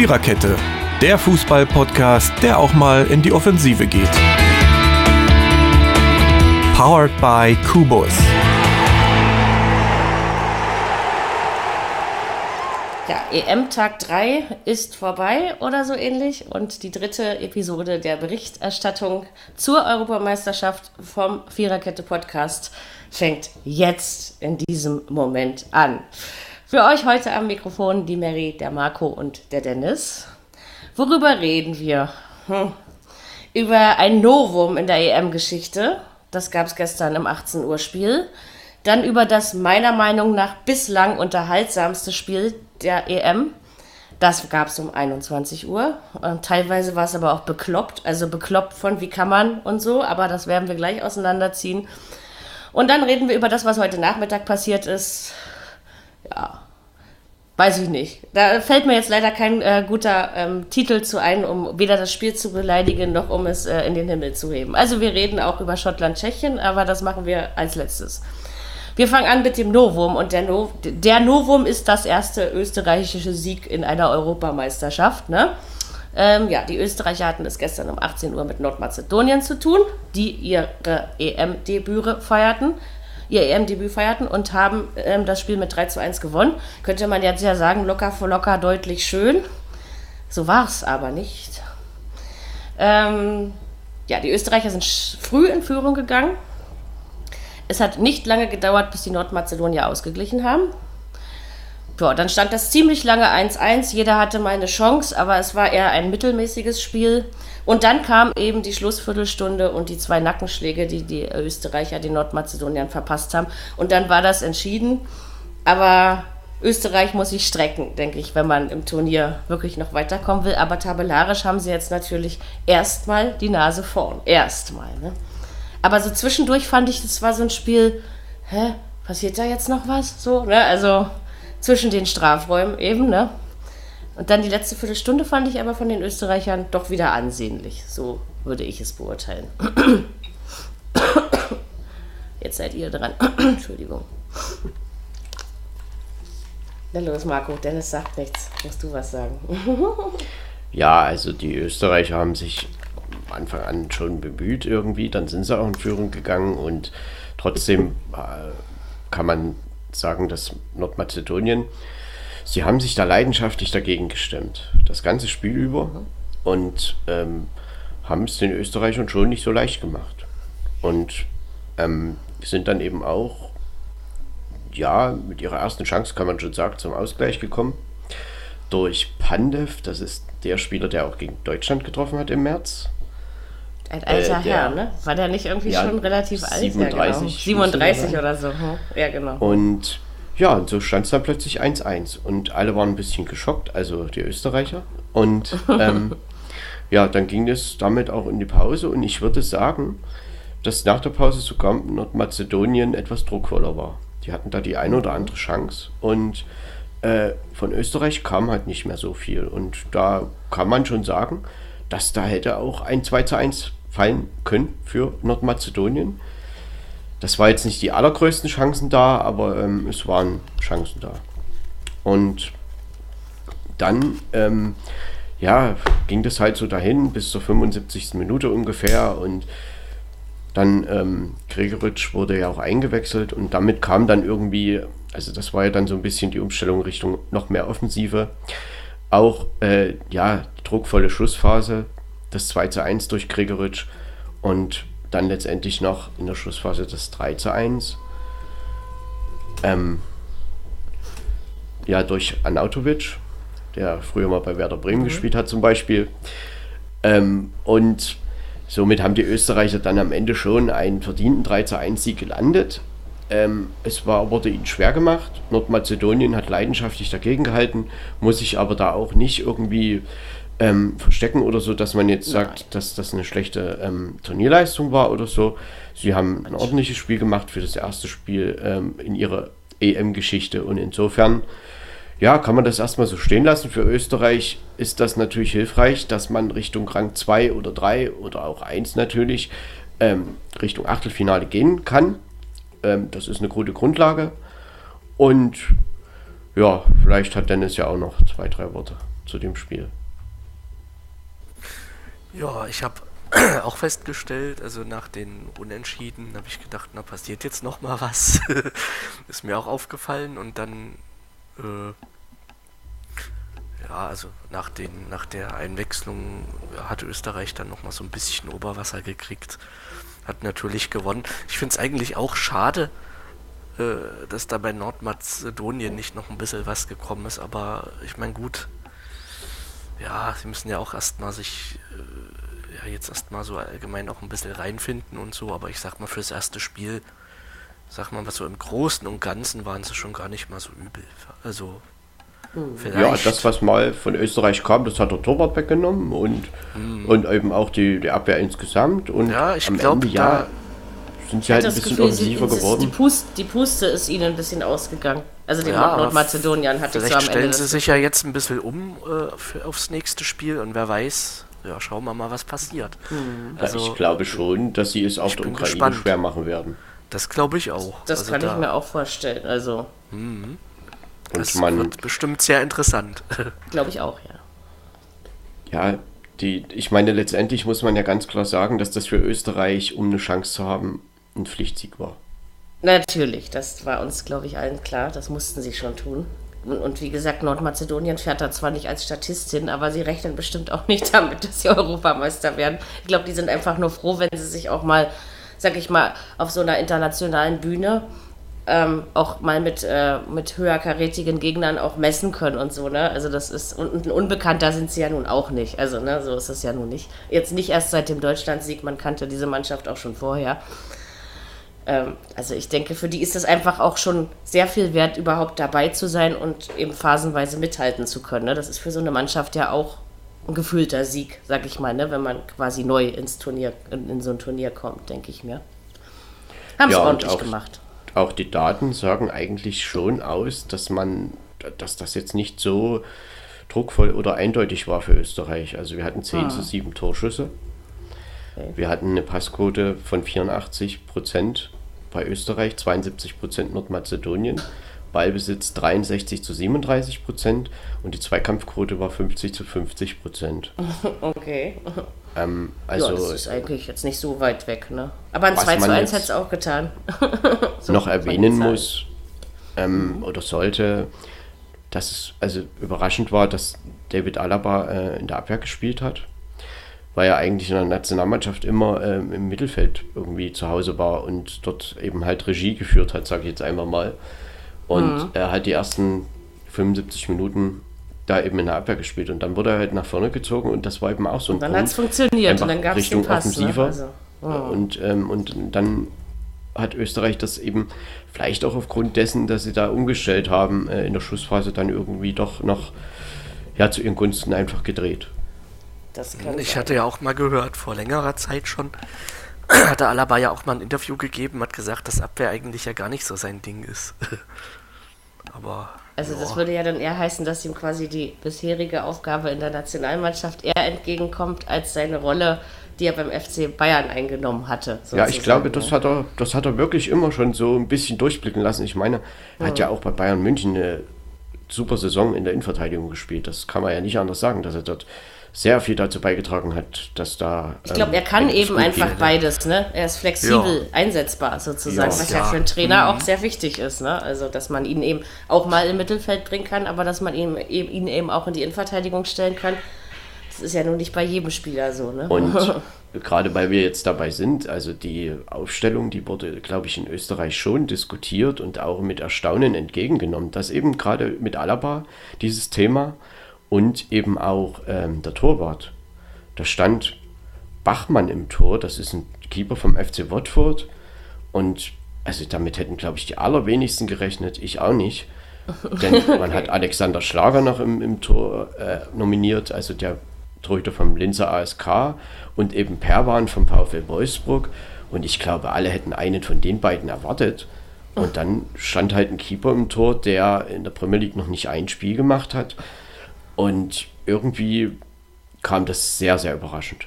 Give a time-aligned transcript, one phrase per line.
[0.00, 0.56] Viererkette,
[1.02, 4.10] der Fußball-Podcast, der auch mal in die Offensive geht.
[6.74, 8.08] Powered by Kubus.
[13.08, 19.84] Ja, EM-Tag 3 ist vorbei oder so ähnlich und die dritte Episode der Berichterstattung zur
[19.84, 22.72] Europameisterschaft vom Viererkette-Podcast
[23.10, 25.98] fängt jetzt in diesem Moment an.
[26.70, 30.28] Für euch heute am Mikrofon die Mary, der Marco und der Dennis.
[30.94, 32.10] Worüber reden wir?
[32.46, 32.72] Hm.
[33.52, 36.00] Über ein Novum in der EM-Geschichte.
[36.30, 38.28] Das gab es gestern im 18 Uhr Spiel.
[38.84, 43.52] Dann über das meiner Meinung nach bislang unterhaltsamste Spiel der EM.
[44.20, 45.98] Das gab es um 21 Uhr.
[46.22, 48.02] Und teilweise war es aber auch bekloppt.
[48.06, 50.04] Also bekloppt von wie kann man und so.
[50.04, 51.88] Aber das werden wir gleich auseinanderziehen.
[52.72, 55.32] Und dann reden wir über das, was heute Nachmittag passiert ist
[56.34, 56.60] ja,
[57.56, 58.20] weiß ich nicht.
[58.32, 62.12] Da fällt mir jetzt leider kein äh, guter ähm, Titel zu ein, um weder das
[62.12, 64.74] Spiel zu beleidigen, noch um es äh, in den Himmel zu heben.
[64.74, 68.22] Also wir reden auch über Schottland-Tschechien, aber das machen wir als letztes.
[68.96, 73.32] Wir fangen an mit dem Novum und der, no der Novum ist das erste österreichische
[73.32, 75.28] Sieg in einer Europameisterschaft.
[75.28, 75.50] Ne?
[76.14, 79.78] Ähm, ja, die Österreicher hatten es gestern um 18 Uhr mit Nordmazedonien zu tun,
[80.14, 82.74] die ihre EM-Debüre feierten
[83.30, 86.54] ihr EM-Debüt feierten und haben ähm, das Spiel mit 3 zu 1 gewonnen.
[86.82, 89.42] Könnte man jetzt ja sagen, locker vor locker deutlich schön.
[90.28, 91.62] So war es aber nicht.
[92.78, 93.52] Ähm,
[94.08, 96.32] ja, die Österreicher sind früh in Führung gegangen.
[97.68, 100.72] Es hat nicht lange gedauert, bis die Nordmazedonier ausgeglichen haben.
[102.00, 103.94] Ja, dann stand das ziemlich lange 1-1.
[103.94, 107.26] Jeder hatte mal eine Chance, aber es war eher ein mittelmäßiges Spiel.
[107.66, 112.88] Und dann kam eben die Schlussviertelstunde und die zwei Nackenschläge, die die Österreicher den Nordmazedoniern
[112.88, 113.46] verpasst haben.
[113.76, 115.02] Und dann war das entschieden.
[115.64, 116.24] Aber
[116.62, 120.54] Österreich muss sich strecken, denke ich, wenn man im Turnier wirklich noch weiterkommen will.
[120.54, 124.20] Aber tabellarisch haben sie jetzt natürlich erstmal die Nase vorn.
[124.24, 124.88] Erstmal.
[125.00, 125.12] Ne?
[125.82, 128.02] Aber so zwischendurch fand ich, das war so ein Spiel,
[128.48, 128.74] hä,
[129.06, 130.22] passiert da jetzt noch was?
[130.22, 130.62] So, ne?
[130.64, 131.06] Also
[131.60, 133.30] zwischen den Strafräumen eben, ne?
[134.16, 137.84] Und dann die letzte Viertelstunde fand ich aber von den Österreichern doch wieder ansehnlich.
[137.86, 139.46] So würde ich es beurteilen.
[142.40, 143.14] Jetzt seid ihr dran.
[143.38, 144.04] Entschuldigung.
[146.92, 147.56] Na los, Marco.
[147.56, 148.50] Dennis sagt nichts.
[148.64, 149.38] Musst du was sagen?
[150.72, 152.68] ja, also die Österreicher haben sich
[153.28, 155.08] am Anfang an schon bemüht irgendwie.
[155.08, 156.92] Dann sind sie auch in Führung gegangen und
[157.38, 158.50] trotzdem äh,
[159.10, 159.54] kann man
[159.96, 161.64] sagen, dass Nordmazedonien,
[162.44, 166.02] sie haben sich da leidenschaftlich dagegen gestemmt, das ganze Spiel über
[166.44, 167.48] und ähm,
[168.04, 170.26] haben es den Österreichern schon nicht so leicht gemacht.
[170.82, 171.26] Und
[171.78, 173.50] ähm, sind dann eben auch,
[174.72, 177.74] ja, mit ihrer ersten Chance, kann man schon sagen, zum Ausgleich gekommen.
[178.70, 182.88] Durch Pandev, das ist der Spieler, der auch gegen Deutschland getroffen hat im März.
[183.90, 184.92] Ein alter äh, der, Herr, ne?
[185.04, 186.94] War der nicht irgendwie ja, schon relativ 37, alt?
[186.94, 187.28] Ja, genau.
[187.28, 188.48] 37 oder so.
[188.48, 188.78] Hm?
[188.94, 189.36] Ja, genau.
[189.38, 190.00] Und
[190.36, 192.18] ja, und so stand es dann plötzlich 1-1.
[192.22, 194.84] Und alle waren ein bisschen geschockt, also die Österreicher.
[195.12, 196.14] Und ähm,
[196.90, 198.88] ja, dann ging es damit auch in die Pause.
[198.88, 199.98] Und ich würde sagen,
[200.62, 203.98] dass nach der Pause sogar Nordmazedonien etwas druckvoller war.
[204.24, 205.90] Die hatten da die eine oder andere Chance.
[206.00, 206.44] Und
[207.02, 209.44] äh, von Österreich kam halt nicht mehr so viel.
[209.44, 211.42] Und da kann man schon sagen,
[211.88, 216.20] dass da hätte auch ein 2 zu 1 fallen können für Nordmazedonien.
[217.20, 221.12] Das war jetzt nicht die allergrößten Chancen da, aber ähm, es waren Chancen da.
[222.02, 222.52] Und
[223.76, 224.74] dann ähm,
[225.40, 228.14] ja, ging das halt so dahin bis zur 75.
[228.14, 229.46] Minute ungefähr und
[230.54, 234.80] dann ähm, Gregoritsch wurde ja auch eingewechselt und damit kam dann irgendwie,
[235.12, 238.28] also das war ja dann so ein bisschen die Umstellung Richtung noch mehr Offensive.
[239.10, 241.86] Auch äh, ja, druckvolle Schlussphase,
[242.30, 243.86] das 2 zu 1 durch Gregoritsch
[244.40, 247.98] und dann letztendlich noch in der Schlussphase das 3 zu 1.
[249.62, 250.00] Ähm,
[251.86, 253.16] ja, durch Anautovic,
[253.74, 255.04] der früher mal bei Werder Bremen mhm.
[255.04, 256.08] gespielt hat zum Beispiel.
[257.02, 258.16] Ähm, und
[258.68, 262.80] somit haben die Österreicher dann am Ende schon einen verdienten 3 zu 1 Sieg gelandet.
[263.30, 265.30] Ähm, es war, wurde ihnen schwer gemacht.
[265.50, 267.86] Nordmazedonien hat leidenschaftlich dagegen gehalten,
[268.20, 270.02] muss sich aber da auch nicht irgendwie
[270.60, 275.10] ähm, verstecken oder so, dass man jetzt sagt, dass das eine schlechte ähm, Turnierleistung war
[275.10, 275.56] oder so.
[275.94, 280.76] Sie haben ein ordentliches Spiel gemacht für das erste Spiel ähm, in ihrer EM-Geschichte und
[280.76, 281.42] insofern,
[282.20, 283.70] ja, kann man das erstmal so stehen lassen.
[283.70, 288.60] Für Österreich ist das natürlich hilfreich, dass man Richtung Rang 2 oder 3 oder auch
[288.60, 289.50] 1 natürlich
[289.98, 292.16] ähm, Richtung Achtelfinale gehen kann.
[292.82, 294.32] Ähm, das ist eine gute Grundlage
[295.16, 295.56] und
[296.54, 299.88] ja, vielleicht hat Dennis ja auch noch zwei, drei Worte zu dem Spiel?
[302.32, 303.00] Ja, ich habe
[303.64, 308.40] auch festgestellt, also nach den Unentschieden habe ich gedacht, na passiert jetzt noch mal was.
[309.28, 310.94] ist mir auch aufgefallen und dann
[311.58, 311.92] äh,
[313.88, 316.44] ja, also nach den nach der Einwechslung
[316.88, 319.58] hatte Österreich dann noch mal so ein bisschen Oberwasser gekriegt.
[320.26, 321.24] Hat natürlich gewonnen.
[321.48, 322.90] Ich finde es eigentlich auch schade,
[323.78, 328.32] äh, dass da bei Nordmazedonien nicht noch ein bisschen was gekommen ist, aber ich meine
[328.32, 328.68] gut,
[330.02, 334.28] ja, sie müssen ja auch erstmal sich äh, ja jetzt erstmal so allgemein auch ein
[334.28, 337.02] bisschen reinfinden und so, aber ich sag mal fürs erste Spiel,
[337.88, 340.70] sag mal was so im Großen und Ganzen waren sie schon gar nicht mal so
[340.72, 341.04] übel.
[341.44, 341.80] Also
[342.76, 342.96] Vielleicht.
[342.96, 347.06] Ja, das, was mal von Österreich kam, das hat der Torwart weggenommen und, hm.
[347.06, 349.08] und eben auch die, die Abwehr insgesamt.
[349.08, 350.48] Und ja, ich glaube, ja,
[351.30, 352.80] sind sie halt ein bisschen Gefühl, offensiver sie, geworden.
[352.80, 355.22] Die, Pust, die Puste ist ihnen ein bisschen ausgegangen.
[355.46, 357.30] Also den ja, Nordmazedonien hatte ich so am Ende.
[357.30, 360.88] stellen sie sich ja jetzt ein bisschen um äh, für, aufs nächste Spiel und wer
[360.88, 362.96] weiß, ja, schauen wir mal, was passiert.
[363.08, 363.58] Hm.
[363.58, 365.96] Also, ich glaube schon, dass sie es auf der Ukraine gespannt.
[365.96, 366.76] schwer machen werden.
[367.10, 368.04] Das glaube ich auch.
[368.06, 369.44] Das also kann da, ich mir auch vorstellen.
[369.44, 369.86] Also.
[370.10, 370.58] Mhm.
[371.32, 373.22] Das man, wird bestimmt sehr interessant.
[373.70, 375.90] Glaube ich auch, ja.
[375.92, 375.98] Ja,
[376.40, 380.06] die, ich meine, letztendlich muss man ja ganz klar sagen, dass das für Österreich, um
[380.06, 381.02] eine Chance zu haben,
[381.36, 382.16] ein Pflichtsieg war.
[382.82, 385.10] Natürlich, das war uns, glaube ich, allen klar.
[385.10, 386.26] Das mussten sie schon tun.
[386.64, 390.72] Und, und, wie gesagt, Nordmazedonien fährt da zwar nicht als Statistin, aber sie rechnen bestimmt
[390.72, 392.78] auch nicht damit, dass sie Europameister werden.
[393.02, 395.08] Ich glaube, die sind einfach nur froh, wenn sie sich auch mal,
[395.58, 398.02] sag ich mal, auf so einer internationalen Bühne
[398.66, 403.10] ähm, auch mal mit, äh, mit höherkarätigen Gegnern auch messen können und so, ne?
[403.10, 405.78] Also das ist, und ein Unbekannter sind sie ja nun auch nicht.
[405.78, 407.10] Also, ne, so ist es ja nun nicht.
[407.30, 410.58] Jetzt nicht erst seit dem Deutschlandsieg, man kannte diese Mannschaft auch schon vorher.
[411.90, 415.58] Ähm, also ich denke, für die ist es einfach auch schon sehr viel wert, überhaupt
[415.58, 418.44] dabei zu sein und eben phasenweise mithalten zu können.
[418.44, 418.54] Ne?
[418.54, 419.98] Das ist für so eine Mannschaft ja auch
[420.46, 422.10] ein gefühlter Sieg, sag ich mal, ne?
[422.10, 425.60] wenn man quasi neu ins Turnier, in, in so ein Turnier kommt, denke ich mir.
[426.78, 427.80] Haben es ja, ordentlich gemacht
[428.14, 431.32] auch die Daten sagen eigentlich schon aus, dass man,
[431.78, 433.02] dass das jetzt nicht so
[433.68, 435.78] druckvoll oder eindeutig war für Österreich.
[435.78, 436.48] Also wir hatten 10 ah.
[436.48, 437.50] zu 7 Torschüsse.
[438.56, 438.72] Okay.
[438.74, 441.70] Wir hatten eine Passquote von 84 Prozent
[442.10, 444.60] bei Österreich, 72 Prozent Nordmazedonien.
[445.12, 447.70] Ballbesitz 63 zu 37 Prozent
[448.02, 450.72] und die Zweikampfquote war 50 zu 50 Prozent.
[451.20, 451.76] Okay.
[452.36, 455.10] Ähm, also, ja, das ist eigentlich jetzt nicht so weit weg, ne?
[455.32, 456.92] Aber ein 2 zu 1 hätte es auch getan.
[457.80, 459.06] so noch erwähnen muss
[459.76, 460.22] ähm, mhm.
[460.22, 461.08] oder sollte,
[461.90, 463.74] dass es also überraschend war, dass
[464.10, 466.22] David Alaba äh, in der Abwehr gespielt hat,
[467.20, 471.66] weil er eigentlich in der Nationalmannschaft immer äh, im Mittelfeld irgendwie zu Hause war und
[471.66, 474.14] dort eben halt Regie geführt hat, sage ich jetzt einmal mal.
[474.88, 475.30] Und mhm.
[475.34, 476.24] er hat die ersten
[476.70, 477.82] 75 Minuten
[478.24, 480.86] da eben in der Abwehr gespielt und dann wurde er halt nach vorne gezogen und
[480.86, 482.96] das war eben auch so ein und dann hat es funktioniert Einfach und dann gab
[482.96, 483.50] es Richtung Pass, ne?
[483.50, 483.88] offensiver ne?
[483.88, 484.08] also,
[484.40, 484.72] oh.
[484.72, 486.06] und, ähm, und dann
[486.74, 487.88] hat Österreich das eben
[488.32, 492.32] vielleicht auch aufgrund dessen, dass sie da umgestellt haben, äh, in der Schlussphase dann irgendwie
[492.32, 492.92] doch noch
[493.76, 495.28] ja, zu ihren Gunsten einfach gedreht.
[496.58, 498.90] Ich hatte ja auch mal gehört, vor längerer Zeit schon,
[499.68, 503.08] hatte Alaba ja auch mal ein Interview gegeben, hat gesagt, dass Abwehr eigentlich ja gar
[503.08, 504.14] nicht so sein Ding ist.
[505.52, 505.90] Aber
[506.20, 509.70] also das würde ja dann eher heißen, dass ihm quasi die bisherige Aufgabe in der
[509.70, 512.60] Nationalmannschaft eher entgegenkommt als seine Rolle,
[512.98, 514.98] die er beim FC Bayern eingenommen hatte.
[515.12, 518.18] Ja, ich glaube, das hat er, das hat er wirklich immer schon so ein bisschen
[518.18, 518.84] durchblicken lassen.
[518.84, 519.20] Ich meine,
[519.58, 521.00] er hat ja auch bei Bayern München eine
[521.68, 523.46] super Saison in der Innenverteidigung gespielt.
[523.46, 525.06] Das kann man ja nicht anders sagen, dass er dort
[525.52, 527.76] sehr viel dazu beigetragen hat, dass da.
[527.84, 529.66] Ich glaube, er kann eben einfach geht, beides.
[529.66, 529.86] Ne?
[529.92, 530.86] Er ist flexibel ja.
[530.92, 532.18] einsetzbar sozusagen, ja.
[532.18, 532.38] was ja.
[532.38, 532.44] ja.
[532.44, 533.10] für einen Trainer mhm.
[533.10, 534.00] auch sehr wichtig ist.
[534.00, 534.22] Ne?
[534.22, 537.56] Also, dass man ihn eben auch mal im Mittelfeld bringen kann, aber dass man ihn,
[537.56, 539.74] ihn eben auch in die Innenverteidigung stellen kann.
[540.50, 542.12] Das ist ja nun nicht bei jedem Spieler so.
[542.12, 542.28] Ne?
[542.28, 542.54] Und
[543.22, 547.56] gerade weil wir jetzt dabei sind, also die Aufstellung, die wurde, glaube ich, in Österreich
[547.56, 552.04] schon diskutiert und auch mit Erstaunen entgegengenommen, dass eben gerade mit Alaba
[552.40, 553.16] dieses Thema
[553.70, 555.92] und eben auch ähm, der Torwart.
[556.56, 557.16] Da stand
[557.84, 560.86] Bachmann im Tor, das ist ein Keeper vom FC Watford.
[561.52, 561.92] Und
[562.24, 565.26] also damit hätten, glaube ich, die allerwenigsten gerechnet, ich auch nicht.
[566.02, 570.18] Denn man hat Alexander Schlager noch im, im Tor äh, nominiert, also der
[570.62, 572.14] Torhüter vom Linzer ASK
[572.56, 574.68] und eben Perwan vom VfL Wolfsburg.
[575.10, 577.66] Und ich glaube, alle hätten einen von den beiden erwartet.
[578.14, 581.68] Und dann stand halt ein Keeper im Tor, der in der Premier League noch nicht
[581.68, 582.76] ein Spiel gemacht hat.
[583.60, 584.96] Und irgendwie
[585.60, 587.06] kam das sehr, sehr überraschend.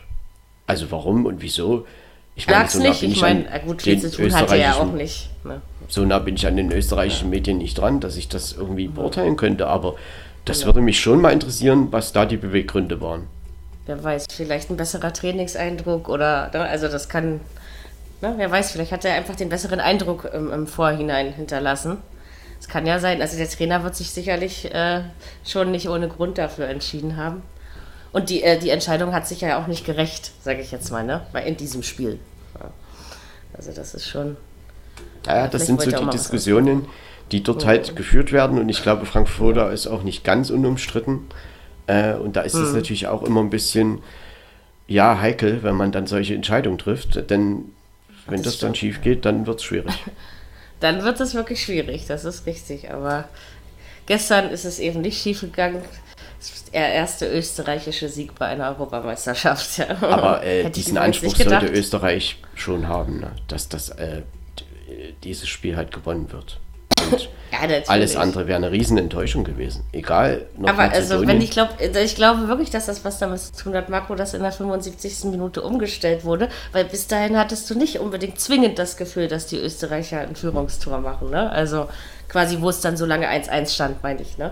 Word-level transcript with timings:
Also 0.68 0.92
warum 0.92 1.26
und 1.26 1.42
wieso, 1.42 1.88
Ich 2.36 2.46
meine, 2.46 2.70
so 2.70 2.80
nicht, 2.80 3.02
ich 3.02 3.20
meine, 3.22 3.46
gut, 3.66 3.82
viel 3.82 4.00
zu 4.00 4.12
tun 4.12 4.32
hat 4.36 4.52
er 4.52 4.58
ja 4.58 4.76
auch 4.76 4.92
nicht. 4.92 5.32
Ne? 5.44 5.64
So 5.88 6.06
nah 6.06 6.20
bin 6.20 6.36
ich 6.36 6.46
an 6.46 6.56
den 6.56 6.72
österreichischen 6.72 7.32
Medien 7.32 7.58
nicht 7.58 7.80
dran, 7.80 8.00
dass 8.02 8.18
ich 8.18 8.30
das 8.30 8.54
irgendwie 8.54 8.88
beurteilen 8.88 9.36
könnte, 9.36 9.66
aber 9.66 9.96
das 10.46 10.60
genau. 10.60 10.68
würde 10.68 10.82
mich 10.82 11.00
schon 11.00 11.22
mal 11.22 11.34
interessieren, 11.34 11.88
was 11.90 12.14
da 12.14 12.28
die 12.28 12.38
Beweggründe 12.38 13.02
waren. 13.02 13.24
Wer 13.88 14.04
weiß, 14.04 14.28
vielleicht 14.32 14.70
ein 14.70 14.78
besserer 14.78 15.12
Trainingseindruck 15.12 16.08
oder, 16.08 16.52
ne, 16.54 16.62
also 16.62 16.88
das 16.88 17.10
kann, 17.10 17.40
ne, 18.22 18.36
wer 18.38 18.52
weiß, 18.52 18.72
vielleicht 18.72 18.92
hat 18.92 19.06
er 19.06 19.16
einfach 19.16 19.36
den 19.36 19.50
besseren 19.50 19.80
Eindruck 19.80 20.30
im, 20.32 20.54
im 20.54 20.68
Vorhinein 20.68 21.34
hinterlassen. 21.34 21.98
Es 22.64 22.70
kann 22.70 22.86
ja 22.86 22.98
sein, 22.98 23.22
also 23.22 23.36
der 23.36 23.50
Trainer 23.50 23.84
wird 23.84 23.94
sich 23.94 24.12
sicherlich 24.12 24.74
äh, 24.74 25.02
schon 25.46 25.72
nicht 25.72 25.90
ohne 25.90 26.08
Grund 26.08 26.38
dafür 26.38 26.70
entschieden 26.70 27.18
haben. 27.18 27.42
Und 28.14 28.30
die, 28.30 28.42
äh, 28.42 28.58
die 28.58 28.70
Entscheidung 28.70 29.12
hat 29.12 29.28
sich 29.28 29.42
ja 29.42 29.62
auch 29.62 29.68
nicht 29.68 29.86
gerecht, 29.86 30.32
sage 30.42 30.62
ich 30.62 30.72
jetzt 30.72 30.90
mal, 30.90 31.04
ne? 31.04 31.26
in 31.46 31.58
diesem 31.58 31.84
Spiel. 31.84 32.20
Ja. 32.58 32.72
Also 33.54 33.74
das 33.74 33.94
ist 33.94 34.08
schon. 34.08 34.38
Ja, 35.26 35.40
ja 35.40 35.48
das 35.50 35.66
sind 35.66 35.82
so 35.82 35.92
die 35.92 36.10
Diskussionen, 36.12 36.88
die 37.34 37.44
dort 37.44 37.64
mhm. 37.64 37.68
halt 37.68 37.98
geführt 37.98 38.32
werden. 38.32 38.58
Und 38.58 38.70
ich 38.70 38.82
glaube, 38.82 39.06
Frank 39.06 39.28
Foda 39.28 39.70
ist 39.70 39.86
auch 39.88 40.04
nicht 40.04 40.24
ganz 40.24 40.50
unumstritten. 40.50 41.28
Äh, 41.88 42.14
und 42.14 42.38
da 42.38 42.44
ist 42.44 42.54
es 42.54 42.70
mhm. 42.70 42.78
natürlich 42.78 43.08
auch 43.08 43.24
immer 43.24 43.42
ein 43.42 43.50
bisschen, 43.50 44.02
ja, 44.88 45.20
heikel, 45.20 45.64
wenn 45.64 45.76
man 45.76 45.92
dann 45.92 46.08
solche 46.08 46.34
Entscheidungen 46.34 46.78
trifft. 46.78 47.30
Denn 47.30 47.66
wenn 48.28 48.38
das, 48.38 48.54
das 48.54 48.60
dann 48.60 48.74
schief 48.74 49.02
geht, 49.02 49.26
dann 49.26 49.48
wird 49.48 49.60
es 49.60 49.66
schwierig. 49.66 49.94
dann 50.84 51.04
wird 51.04 51.20
es 51.22 51.34
wirklich 51.34 51.64
schwierig, 51.64 52.06
das 52.08 52.26
ist 52.26 52.46
richtig. 52.46 52.92
Aber 52.92 53.30
gestern 54.06 54.50
ist 54.50 54.66
es 54.66 54.80
eben 54.80 55.02
nicht 55.02 55.22
schief 55.22 55.42
gegangen. 55.42 55.82
Der 56.74 56.92
erste 56.94 57.26
österreichische 57.28 58.10
Sieg 58.10 58.36
bei 58.36 58.48
einer 58.48 58.68
Europameisterschaft. 58.68 59.78
Ja. 59.78 59.88
Aber 60.02 60.44
äh, 60.44 60.70
diesen 60.70 60.98
Anspruch 60.98 61.36
sollte 61.38 61.68
Österreich 61.68 62.38
schon 62.56 62.88
haben, 62.88 63.22
ne? 63.22 63.32
dass 63.48 63.70
das, 63.70 63.90
äh, 63.90 64.24
dieses 65.24 65.48
Spiel 65.48 65.78
halt 65.78 65.92
gewonnen 65.92 66.32
wird. 66.32 66.60
Und 67.12 67.30
ja, 67.52 67.60
alles 67.88 68.16
andere 68.16 68.48
wäre 68.48 68.58
eine 68.58 68.72
Riesenenttäuschung 68.72 69.44
gewesen. 69.44 69.84
Egal. 69.92 70.46
Aber 70.64 70.92
also, 70.92 71.26
wenn 71.26 71.42
ich 71.42 71.52
glaube, 71.52 71.74
ich 71.82 72.16
glaube 72.16 72.48
wirklich, 72.48 72.70
dass 72.70 72.88
das 72.88 73.06
was 73.06 73.20
damit 73.20 73.40
zu 73.40 73.64
tun 73.64 73.76
hat, 73.76 73.90
Marco, 73.90 74.16
dass 74.16 74.34
in 74.34 74.42
der 74.42 74.52
75. 74.52 75.26
Minute 75.26 75.62
umgestellt 75.62 76.26
wurde, 76.26 76.50
weil 76.72 76.86
bis 76.86 77.08
dahin 77.08 77.38
hattest 77.38 77.70
du 77.70 77.78
nicht 77.78 78.00
unbedingt 78.00 78.40
zwingend 78.40 78.80
das 78.80 78.98
Gefühl, 78.98 79.28
dass 79.28 79.48
die 79.48 79.58
Österreicher 79.58 80.20
ein 80.20 80.36
Führungstor 80.36 81.00
machen. 81.00 81.30
Ne? 81.30 81.50
Also 81.52 81.88
quasi, 82.30 82.60
wo 82.60 82.70
es 82.70 82.82
dann 82.82 82.98
so 82.98 83.06
lange 83.06 83.28
1-1 83.28 83.74
stand, 83.74 84.04
meine 84.04 84.22
ich. 84.22 84.38
Ne? 84.38 84.52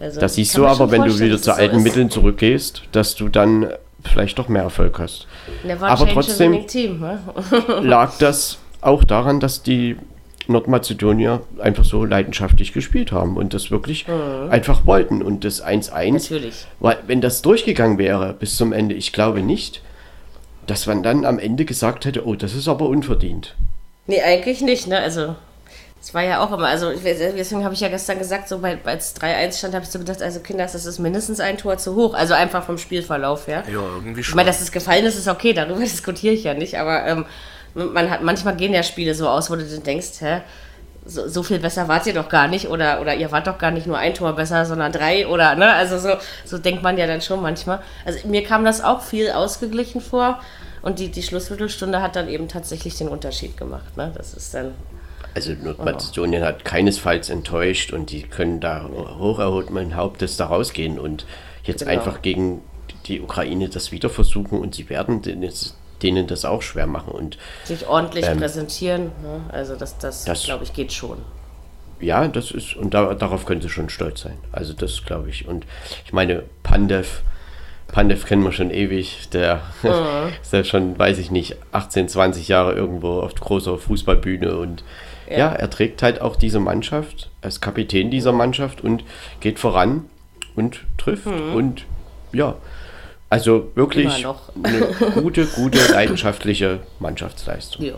Also, 0.00 0.20
das 0.20 0.34
siehst 0.34 0.56
du 0.56 0.66
aber, 0.66 0.90
wenn 0.90 1.02
du 1.02 1.18
wieder 1.18 1.40
zu 1.40 1.52
alten 1.52 1.76
so 1.76 1.82
Mitteln 1.82 2.10
zurückgehst, 2.10 2.82
dass 2.92 3.14
du 3.14 3.28
dann 3.28 3.72
vielleicht 4.04 4.38
doch 4.38 4.48
mehr 4.48 4.62
Erfolg 4.62 4.98
hast. 4.98 5.26
Aber 5.80 6.08
trotzdem 6.08 6.66
Team, 6.66 7.00
ne? 7.00 7.20
lag 7.82 8.16
das 8.18 8.58
auch 8.80 9.02
daran, 9.04 9.40
dass 9.40 9.62
die 9.62 9.96
Nordmazedonier 10.48 11.42
einfach 11.58 11.84
so 11.84 12.04
leidenschaftlich 12.04 12.72
gespielt 12.72 13.12
haben 13.12 13.36
und 13.36 13.54
das 13.54 13.70
wirklich 13.70 14.06
mhm. 14.08 14.50
einfach 14.50 14.86
wollten. 14.86 15.22
Und 15.22 15.44
das 15.44 15.64
1-1, 15.64 16.12
Natürlich. 16.12 16.66
weil 16.80 16.98
wenn 17.06 17.20
das 17.20 17.42
durchgegangen 17.42 17.98
wäre 17.98 18.32
bis 18.32 18.56
zum 18.56 18.72
Ende, 18.72 18.94
ich 18.94 19.12
glaube 19.12 19.42
nicht, 19.42 19.82
dass 20.66 20.86
man 20.86 21.02
dann 21.02 21.24
am 21.24 21.38
Ende 21.38 21.64
gesagt 21.64 22.04
hätte, 22.04 22.26
oh, 22.26 22.34
das 22.34 22.54
ist 22.54 22.68
aber 22.68 22.86
unverdient. 22.86 23.54
Nee, 24.06 24.22
eigentlich 24.22 24.60
nicht, 24.60 24.86
ne? 24.86 24.98
Also, 24.98 25.34
es 26.00 26.14
war 26.14 26.22
ja 26.22 26.42
auch 26.42 26.52
immer, 26.52 26.68
also 26.68 26.92
deswegen 26.92 27.64
habe 27.64 27.74
ich 27.74 27.80
ja 27.80 27.88
gestern 27.88 28.18
gesagt, 28.18 28.48
so 28.48 28.58
bei, 28.58 28.78
als 28.84 29.16
3-1 29.16 29.58
stand, 29.58 29.74
habe 29.74 29.84
ich 29.84 29.90
so 29.90 29.98
gedacht, 29.98 30.22
also 30.22 30.40
Kinder, 30.40 30.64
das 30.64 30.86
ist 30.86 30.98
mindestens 30.98 31.40
ein 31.40 31.58
Tor 31.58 31.76
zu 31.76 31.94
hoch. 31.96 32.14
Also 32.14 32.34
einfach 32.34 32.64
vom 32.64 32.78
Spielverlauf 32.78 33.46
her. 33.48 33.64
Ja, 33.66 33.80
irgendwie 33.80 34.22
schon. 34.22 34.32
Ich 34.32 34.34
meine, 34.36 34.46
dass 34.46 34.60
es 34.60 34.70
gefallen 34.70 35.04
ist, 35.04 35.16
ist 35.16 35.28
okay, 35.28 35.52
darüber 35.52 35.80
diskutiere 35.80 36.34
ich 36.34 36.44
ja 36.44 36.54
nicht, 36.54 36.78
aber 36.78 37.04
ähm, 37.06 37.26
man 37.74 38.10
hat, 38.10 38.22
manchmal 38.22 38.56
gehen 38.56 38.72
ja 38.72 38.82
Spiele 38.82 39.14
so 39.14 39.28
aus, 39.28 39.50
wo 39.50 39.56
du 39.56 39.64
dann 39.64 39.82
denkst, 39.82 40.20
hä, 40.20 40.40
so, 41.04 41.26
so, 41.26 41.42
viel 41.42 41.58
besser 41.58 41.88
wart 41.88 42.06
ihr 42.06 42.12
doch 42.12 42.28
gar 42.28 42.48
nicht 42.48 42.68
oder, 42.68 43.00
oder 43.00 43.14
ihr 43.14 43.32
wart 43.32 43.46
doch 43.46 43.56
gar 43.56 43.70
nicht 43.70 43.86
nur 43.86 43.96
ein 43.96 44.14
Tor 44.14 44.34
besser, 44.34 44.66
sondern 44.66 44.92
drei 44.92 45.26
oder, 45.26 45.54
ne, 45.54 45.72
also 45.72 45.98
so, 45.98 46.10
so 46.44 46.58
denkt 46.58 46.82
man 46.82 46.98
ja 46.98 47.06
dann 47.06 47.22
schon 47.22 47.40
manchmal. 47.40 47.80
Also 48.04 48.28
mir 48.28 48.44
kam 48.44 48.64
das 48.64 48.82
auch 48.84 49.00
viel 49.00 49.30
ausgeglichen 49.30 50.00
vor 50.02 50.38
und 50.82 50.98
die, 50.98 51.08
die 51.10 51.22
Schlussviertelstunde 51.22 52.02
hat 52.02 52.14
dann 52.14 52.28
eben 52.28 52.48
tatsächlich 52.48 52.96
den 52.96 53.08
Unterschied 53.08 53.56
gemacht, 53.56 53.96
ne, 53.96 54.12
das 54.16 54.34
ist 54.34 54.52
dann... 54.54 54.74
Also 55.34 55.52
Nordmazedonien 55.52 56.42
oh. 56.42 56.46
hat 56.46 56.64
keinesfalls 56.64 57.30
enttäuscht 57.30 57.92
und 57.92 58.10
die 58.10 58.22
können 58.22 58.60
da 58.60 58.88
hoch 59.18 59.38
erhobenen 59.38 59.96
Hauptes 59.96 60.36
da 60.36 60.46
rausgehen 60.46 60.98
und 60.98 61.26
jetzt 61.64 61.80
genau. 61.80 61.92
einfach 61.92 62.22
gegen 62.22 62.62
die 63.06 63.20
Ukraine 63.20 63.68
das 63.68 63.92
wieder 63.92 64.10
versuchen 64.10 64.58
und 64.58 64.74
sie 64.74 64.88
werden 64.90 65.22
denen 66.02 66.26
das 66.26 66.44
auch 66.44 66.62
schwer 66.62 66.86
machen. 66.86 67.12
Und, 67.12 67.38
Sich 67.64 67.86
ordentlich 67.86 68.26
ähm, 68.26 68.38
präsentieren, 68.38 69.02
ne? 69.22 69.40
also 69.48 69.76
das, 69.76 69.98
das, 69.98 70.24
das 70.24 70.44
glaube 70.44 70.64
ich, 70.64 70.72
geht 70.72 70.92
schon. 70.92 71.18
Ja, 72.00 72.28
das 72.28 72.50
ist, 72.50 72.76
und 72.76 72.94
da, 72.94 73.14
darauf 73.14 73.44
können 73.44 73.60
sie 73.60 73.68
schon 73.68 73.88
stolz 73.88 74.20
sein. 74.22 74.38
Also 74.52 74.72
das 74.72 75.04
glaube 75.04 75.30
ich. 75.30 75.48
Und 75.48 75.66
ich 76.04 76.12
meine, 76.12 76.44
Pandev, 76.62 77.22
Pandev 77.88 78.26
kennen 78.26 78.44
wir 78.44 78.52
schon 78.52 78.70
ewig, 78.70 79.28
der 79.30 79.62
mhm. 79.82 80.32
ist 80.40 80.52
ja 80.52 80.62
schon, 80.64 80.98
weiß 80.98 81.18
ich 81.18 81.30
nicht, 81.30 81.56
18, 81.72 82.08
20 82.08 82.48
Jahre 82.48 82.74
irgendwo 82.74 83.20
auf 83.20 83.34
großer 83.34 83.78
Fußballbühne 83.78 84.56
und 84.56 84.84
ja. 85.28 85.38
ja, 85.38 85.48
er 85.52 85.68
trägt 85.70 86.02
halt 86.02 86.20
auch 86.20 86.36
diese 86.36 86.60
Mannschaft, 86.60 87.30
ist 87.42 87.60
Kapitän 87.60 88.10
dieser 88.10 88.32
Mannschaft 88.32 88.80
und 88.82 89.04
geht 89.40 89.58
voran 89.58 90.04
und 90.56 90.80
trifft 90.96 91.26
mhm. 91.26 91.54
und 91.54 91.84
ja, 92.32 92.54
also 93.30 93.70
wirklich 93.74 94.26
eine 94.62 95.12
gute, 95.14 95.46
gute, 95.46 95.78
leidenschaftliche 95.92 96.80
Mannschaftsleistung. 96.98 97.84
Ja. 97.84 97.94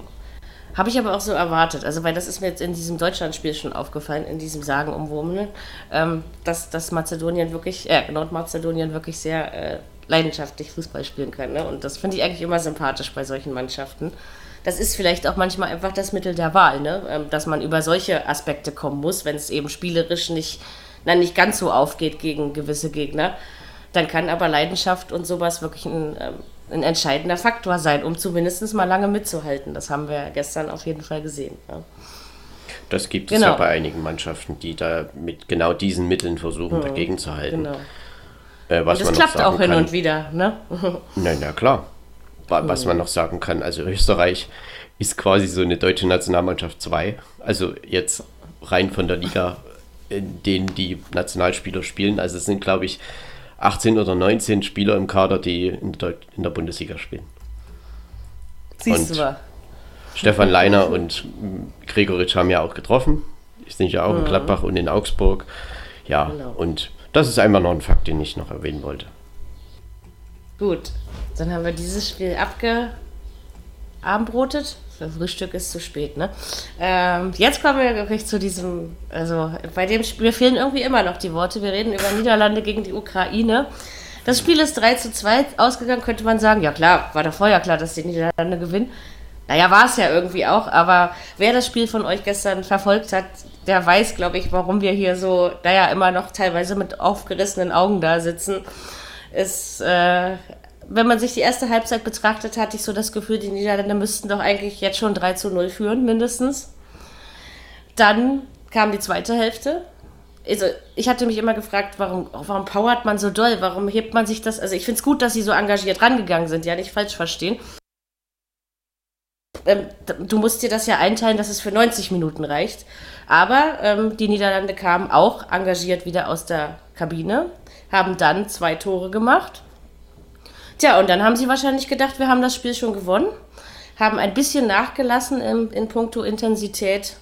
Habe 0.74 0.88
ich 0.88 0.98
aber 0.98 1.14
auch 1.14 1.20
so 1.20 1.32
erwartet. 1.32 1.84
Also, 1.84 2.02
weil 2.04 2.14
das 2.14 2.28
ist 2.28 2.40
mir 2.40 2.48
jetzt 2.48 2.60
in 2.60 2.74
diesem 2.74 2.98
Deutschlandspiel 2.98 3.54
schon 3.54 3.72
aufgefallen, 3.72 4.24
in 4.24 4.38
diesem 4.38 4.62
Sagenumwurmeln, 4.62 5.48
ähm, 5.92 6.24
dass, 6.44 6.70
dass 6.70 6.92
Mazedonien 6.92 7.52
wirklich, 7.52 7.90
äh, 7.90 8.10
Nordmazedonien 8.10 8.92
wirklich 8.92 9.18
sehr 9.18 9.52
äh, 9.52 9.78
leidenschaftlich 10.08 10.70
Fußball 10.72 11.04
spielen 11.04 11.30
kann. 11.30 11.52
Ne? 11.52 11.64
Und 11.64 11.84
das 11.84 11.96
finde 11.96 12.16
ich 12.16 12.22
eigentlich 12.22 12.42
immer 12.42 12.58
sympathisch 12.58 13.12
bei 13.12 13.24
solchen 13.24 13.52
Mannschaften. 13.52 14.12
Das 14.64 14.78
ist 14.78 14.94
vielleicht 14.94 15.26
auch 15.26 15.36
manchmal 15.36 15.70
einfach 15.70 15.92
das 15.92 16.12
Mittel 16.12 16.34
der 16.34 16.54
Wahl, 16.54 16.80
ne? 16.80 17.02
Ähm, 17.08 17.30
dass 17.30 17.46
man 17.46 17.62
über 17.62 17.82
solche 17.82 18.28
Aspekte 18.28 18.72
kommen 18.72 19.00
muss, 19.00 19.24
wenn 19.24 19.36
es 19.36 19.50
eben 19.50 19.68
spielerisch 19.68 20.30
nicht, 20.30 20.60
na, 21.04 21.14
nicht 21.14 21.34
ganz 21.34 21.58
so 21.58 21.72
aufgeht 21.72 22.18
gegen 22.18 22.52
gewisse 22.52 22.90
Gegner 22.90 23.36
dann 23.92 24.06
kann 24.06 24.28
aber 24.28 24.48
Leidenschaft 24.48 25.12
und 25.12 25.26
sowas 25.26 25.62
wirklich 25.62 25.86
ein, 25.86 26.16
ähm, 26.20 26.34
ein 26.70 26.82
entscheidender 26.82 27.36
Faktor 27.36 27.78
sein, 27.78 28.04
um 28.04 28.16
zumindest 28.16 28.72
mal 28.74 28.84
lange 28.84 29.08
mitzuhalten. 29.08 29.74
Das 29.74 29.90
haben 29.90 30.08
wir 30.08 30.30
gestern 30.32 30.70
auf 30.70 30.86
jeden 30.86 31.02
Fall 31.02 31.22
gesehen. 31.22 31.56
Ja. 31.68 31.82
Das 32.88 33.08
gibt 33.08 33.30
es 33.30 33.38
genau. 33.38 33.52
ja 33.52 33.56
bei 33.56 33.68
einigen 33.68 34.02
Mannschaften, 34.02 34.58
die 34.58 34.74
da 34.74 35.06
mit 35.14 35.48
genau 35.48 35.72
diesen 35.72 36.08
Mitteln 36.08 36.38
versuchen, 36.38 36.78
mhm. 36.78 36.82
dagegen 36.82 37.18
zu 37.18 37.34
halten. 37.34 37.64
Genau. 37.64 37.76
Äh, 38.68 38.86
was 38.86 39.00
und 39.00 39.08
das 39.08 39.16
klappt 39.16 39.40
auch 39.40 39.58
hin 39.58 39.70
kann, 39.70 39.78
und 39.78 39.92
wieder, 39.92 40.30
ne? 40.32 40.56
na, 41.16 41.34
na 41.40 41.52
klar. 41.52 41.86
Was 42.48 42.82
mhm. 42.82 42.88
man 42.88 42.96
noch 42.98 43.06
sagen 43.06 43.38
kann, 43.38 43.62
also 43.62 43.82
Österreich 43.82 44.48
ist 44.98 45.16
quasi 45.16 45.46
so 45.46 45.62
eine 45.62 45.76
deutsche 45.76 46.06
Nationalmannschaft 46.06 46.82
2. 46.82 47.16
Also 47.38 47.74
jetzt 47.86 48.24
rein 48.62 48.90
von 48.90 49.06
der 49.08 49.16
Liga, 49.16 49.56
in 50.08 50.42
denen 50.42 50.74
die 50.74 51.00
Nationalspieler 51.14 51.82
spielen. 51.84 52.18
Also 52.18 52.38
es 52.38 52.44
sind, 52.44 52.60
glaube 52.60 52.86
ich, 52.86 52.98
18 53.60 53.98
oder 53.98 54.14
19 54.14 54.62
Spieler 54.62 54.96
im 54.96 55.06
Kader, 55.06 55.38
die 55.38 55.68
in 55.68 55.92
der, 55.92 56.14
in 56.36 56.42
der 56.42 56.50
Bundesliga 56.50 56.98
spielen. 56.98 57.24
Siehst 58.78 59.10
und 59.10 59.16
du 59.16 59.22
mal. 59.22 59.40
Stefan 60.14 60.48
Leiner 60.48 60.88
und 60.88 61.26
Gregoritsch 61.86 62.34
haben 62.34 62.50
ja 62.50 62.62
auch 62.62 62.74
getroffen. 62.74 63.22
Die 63.66 63.72
sind 63.72 63.92
ja 63.92 64.04
auch 64.04 64.14
mhm. 64.14 64.20
in 64.20 64.24
Gladbach 64.24 64.62
und 64.62 64.76
in 64.76 64.88
Augsburg. 64.88 65.44
Ja, 66.06 66.30
genau. 66.30 66.54
und 66.56 66.90
das 67.12 67.28
ist 67.28 67.38
einfach 67.38 67.60
noch 67.60 67.70
ein 67.70 67.80
Fakt, 67.80 68.08
den 68.08 68.20
ich 68.20 68.36
noch 68.36 68.50
erwähnen 68.50 68.82
wollte. 68.82 69.06
Gut, 70.58 70.90
dann 71.38 71.52
haben 71.52 71.64
wir 71.64 71.72
dieses 71.72 72.08
Spiel 72.08 72.36
abgeabendbrotet. 72.36 74.76
Frühstück 75.08 75.54
ist 75.54 75.70
zu 75.70 75.80
spät, 75.80 76.16
ne? 76.16 76.30
Ähm, 76.78 77.32
jetzt 77.36 77.62
kommen 77.62 77.78
wir 77.78 77.94
wirklich 77.94 78.26
zu 78.26 78.38
diesem, 78.38 78.96
also 79.08 79.52
bei 79.74 79.86
dem 79.86 80.04
Spiel 80.04 80.32
fehlen 80.32 80.56
irgendwie 80.56 80.82
immer 80.82 81.02
noch 81.02 81.16
die 81.16 81.32
Worte. 81.32 81.62
Wir 81.62 81.72
reden 81.72 81.92
über 81.92 82.10
Niederlande 82.16 82.62
gegen 82.62 82.82
die 82.82 82.92
Ukraine. 82.92 83.66
Das 84.24 84.38
Spiel 84.38 84.60
ist 84.60 84.74
3 84.74 84.94
zu 84.94 85.12
2 85.12 85.46
ausgegangen, 85.56 86.02
könnte 86.02 86.24
man 86.24 86.38
sagen. 86.38 86.62
Ja 86.62 86.72
klar, 86.72 87.10
war 87.14 87.22
da 87.22 87.32
vorher 87.32 87.60
klar, 87.60 87.78
dass 87.78 87.94
die 87.94 88.04
Niederlande 88.04 88.58
gewinnen. 88.58 88.90
Naja, 89.48 89.70
war 89.70 89.86
es 89.86 89.96
ja 89.96 90.10
irgendwie 90.10 90.46
auch, 90.46 90.68
aber 90.68 91.10
wer 91.36 91.52
das 91.52 91.66
Spiel 91.66 91.88
von 91.88 92.04
euch 92.04 92.22
gestern 92.22 92.62
verfolgt 92.62 93.12
hat, 93.12 93.24
der 93.66 93.84
weiß, 93.84 94.14
glaube 94.14 94.38
ich, 94.38 94.52
warum 94.52 94.80
wir 94.80 94.92
hier 94.92 95.16
so, 95.16 95.50
naja, 95.64 95.86
immer 95.86 96.12
noch 96.12 96.30
teilweise 96.30 96.76
mit 96.76 97.00
aufgerissenen 97.00 97.72
Augen 97.72 98.00
da 98.00 98.20
sitzen. 98.20 98.60
Es 99.32 99.80
äh, 99.80 100.36
wenn 100.92 101.06
man 101.06 101.20
sich 101.20 101.34
die 101.34 101.40
erste 101.40 101.68
Halbzeit 101.68 102.02
betrachtet, 102.02 102.56
hatte 102.56 102.76
ich 102.76 102.82
so 102.82 102.92
das 102.92 103.12
Gefühl, 103.12 103.38
die 103.38 103.48
Niederländer 103.48 103.94
müssten 103.94 104.28
doch 104.28 104.40
eigentlich 104.40 104.80
jetzt 104.80 104.98
schon 104.98 105.14
3 105.14 105.34
zu 105.34 105.50
0 105.50 105.70
führen, 105.70 106.04
mindestens. 106.04 106.74
Dann 107.94 108.42
kam 108.72 108.90
die 108.90 108.98
zweite 108.98 109.34
Hälfte. 109.34 109.84
Also, 110.48 110.66
ich 110.96 111.08
hatte 111.08 111.26
mich 111.26 111.38
immer 111.38 111.54
gefragt, 111.54 111.94
warum, 111.98 112.28
warum 112.32 112.64
powert 112.64 113.04
man 113.04 113.18
so 113.18 113.30
doll? 113.30 113.58
Warum 113.60 113.86
hebt 113.86 114.14
man 114.14 114.26
sich 114.26 114.42
das? 114.42 114.58
Also, 114.58 114.74
ich 114.74 114.84
finde 114.84 114.98
es 114.98 115.04
gut, 115.04 115.22
dass 115.22 115.32
sie 115.32 115.42
so 115.42 115.52
engagiert 115.52 116.02
rangegangen 116.02 116.48
sind, 116.48 116.66
ja, 116.66 116.74
nicht 116.74 116.90
falsch 116.90 117.14
verstehen. 117.14 117.60
ähm, 119.66 119.86
du 120.18 120.38
musst 120.38 120.62
dir 120.62 120.70
das 120.70 120.86
ja 120.86 120.98
einteilen, 120.98 121.36
dass 121.36 121.50
es 121.50 121.60
für 121.60 121.70
90 121.70 122.10
Minuten 122.10 122.44
reicht. 122.44 122.84
Aber 123.28 123.78
ähm, 123.82 124.16
die 124.16 124.26
Niederlande 124.26 124.74
kamen 124.74 125.10
auch 125.12 125.52
engagiert 125.52 126.04
wieder 126.04 126.28
aus 126.28 126.46
der 126.46 126.80
Kabine, 126.96 127.46
haben 127.92 128.16
dann 128.16 128.48
zwei 128.48 128.74
Tore 128.74 129.10
gemacht. 129.10 129.62
Tja, 130.80 130.98
und 130.98 131.10
dann 131.10 131.22
haben 131.22 131.36
sie 131.36 131.46
wahrscheinlich 131.46 131.88
gedacht, 131.88 132.18
wir 132.18 132.26
haben 132.26 132.40
das 132.40 132.54
Spiel 132.54 132.72
schon 132.72 132.94
gewonnen, 132.94 133.26
haben 133.98 134.18
ein 134.18 134.32
bisschen 134.32 134.66
nachgelassen 134.66 135.42
in, 135.42 135.70
in 135.72 135.88
puncto 135.88 136.22
Intensität 136.22 137.18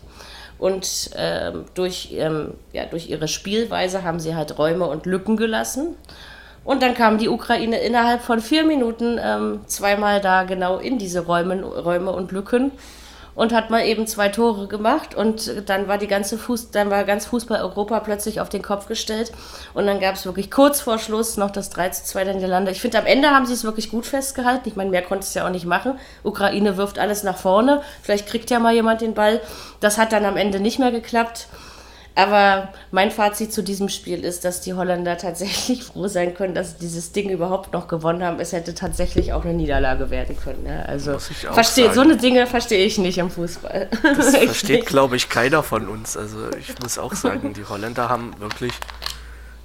und 0.61 1.11
ähm, 1.17 1.65
durch, 1.75 2.11
ähm, 2.13 2.55
ja, 2.73 2.85
durch 2.85 3.11
ihre 3.11 3.27
Spielweise 3.27 4.05
haben 4.05 4.21
sie 4.21 4.37
halt 4.37 4.57
Räume 4.59 4.87
und 4.87 5.07
Lücken 5.07 5.37
gelassen. 5.37 5.97
Und 6.63 6.83
dann 6.83 6.95
kam 6.95 7.19
die 7.19 7.29
Ukraine 7.29 7.81
innerhalb 7.81 8.23
von 8.23 8.41
vier 8.41 8.63
Minuten 8.63 9.19
ähm, 9.21 9.63
zweimal 9.67 10.21
da 10.21 10.45
genau 10.45 10.79
in 10.79 10.99
diese 10.99 11.27
Räume, 11.27 11.61
Räume 11.65 12.13
und 12.13 12.31
Lücken 12.31 12.71
und 13.39 13.53
hat 13.53 13.71
mal 13.71 13.87
eben 13.87 14.09
zwei 14.09 14.31
Tore 14.31 14.67
gemacht 14.67 15.15
und 15.15 15.69
dann 15.69 15.87
war 15.87 15.97
die 15.97 16.09
ganze 16.09 16.37
Fuß, 16.37 16.73
dann 16.73 16.91
war 16.91 17.05
ganz 17.05 17.27
Fußball 17.27 17.61
Europa 17.61 18.01
plötzlich 18.01 18.41
auf 18.41 18.49
den 18.49 18.63
Kopf 18.63 18.89
gestellt 18.89 19.31
und 19.75 19.87
dann 19.87 20.01
gab 20.01 20.17
es 20.17 20.27
wirklich 20.27 20.51
kurz 20.51 20.81
vor 20.81 20.99
Schluss 20.99 21.37
noch 21.37 21.53
das 21.53 21.71
3 21.71 21.91
zu 21.91 22.05
2 22.05 22.25
der 22.25 22.35
Niederlande. 22.35 22.73
Ich 22.73 22.81
finde, 22.81 22.99
am 22.99 23.07
Ende 23.07 23.31
haben 23.31 23.47
sie 23.47 23.53
es 23.53 23.63
wirklich 23.63 23.93
gut 23.93 24.07
festgehalten. 24.07 24.69
Ich 24.69 24.75
meine, 24.75 24.91
mehr 24.91 25.03
konnte 25.03 25.25
es 25.25 25.35
ja 25.35 25.47
auch 25.47 25.53
nicht 25.53 25.67
machen. 25.67 26.01
Ukraine 26.25 26.77
wirft 26.77 26.99
alles 26.99 27.23
nach 27.23 27.39
vorne. 27.39 27.81
Vielleicht 28.03 28.27
kriegt 28.27 28.51
ja 28.51 28.59
mal 28.59 28.75
jemand 28.75 29.03
den 29.03 29.15
Ball. 29.15 29.41
Das 29.79 29.99
hat 29.99 30.11
dann 30.11 30.25
am 30.25 30.37
Ende 30.37 30.59
nicht 30.59 30.81
mehr 30.81 30.91
geklappt. 30.91 31.47
Aber 32.19 32.73
mein 32.91 33.13
Fazit 33.13 33.53
zu 33.53 33.63
diesem 33.63 33.89
Spiel 33.89 34.25
ist, 34.25 34.45
dass 34.45 34.61
die 34.61 34.75
Holländer 34.75 35.19
tatsächlich 35.19 35.85
froh 35.85 36.09
sein 36.09 36.35
können, 36.35 36.53
dass 36.53 36.73
sie 36.73 36.79
dieses 36.81 37.13
Ding 37.13 37.31
überhaupt 37.31 37.73
noch 37.73 37.87
gewonnen 37.87 38.25
haben. 38.25 38.41
Es 38.41 38.53
hätte 38.53 38.75
tatsächlich 38.75 39.33
auch 39.33 39.45
eine 39.45 39.55
Niederlage 39.55 40.11
werden 40.11 40.37
können. 40.37 40.67
Ja? 40.67 40.83
Also 40.83 41.17
verstehe, 41.21 41.95
so 41.95 42.01
eine 42.01 42.17
Dinge 42.17 42.49
verstehe 42.49 42.85
ich 42.85 42.99
nicht 42.99 43.19
im 43.19 43.31
Fußball. 43.31 43.89
Das 44.03 44.35
versteht, 44.37 44.87
glaube 44.87 45.15
ich, 45.15 45.29
keiner 45.29 45.63
von 45.63 45.87
uns. 45.87 46.17
Also 46.17 46.51
ich 46.59 46.77
muss 46.81 46.99
auch 46.99 47.15
sagen, 47.15 47.53
die 47.53 47.65
Holländer 47.65 48.09
haben 48.09 48.35
wirklich, 48.41 48.73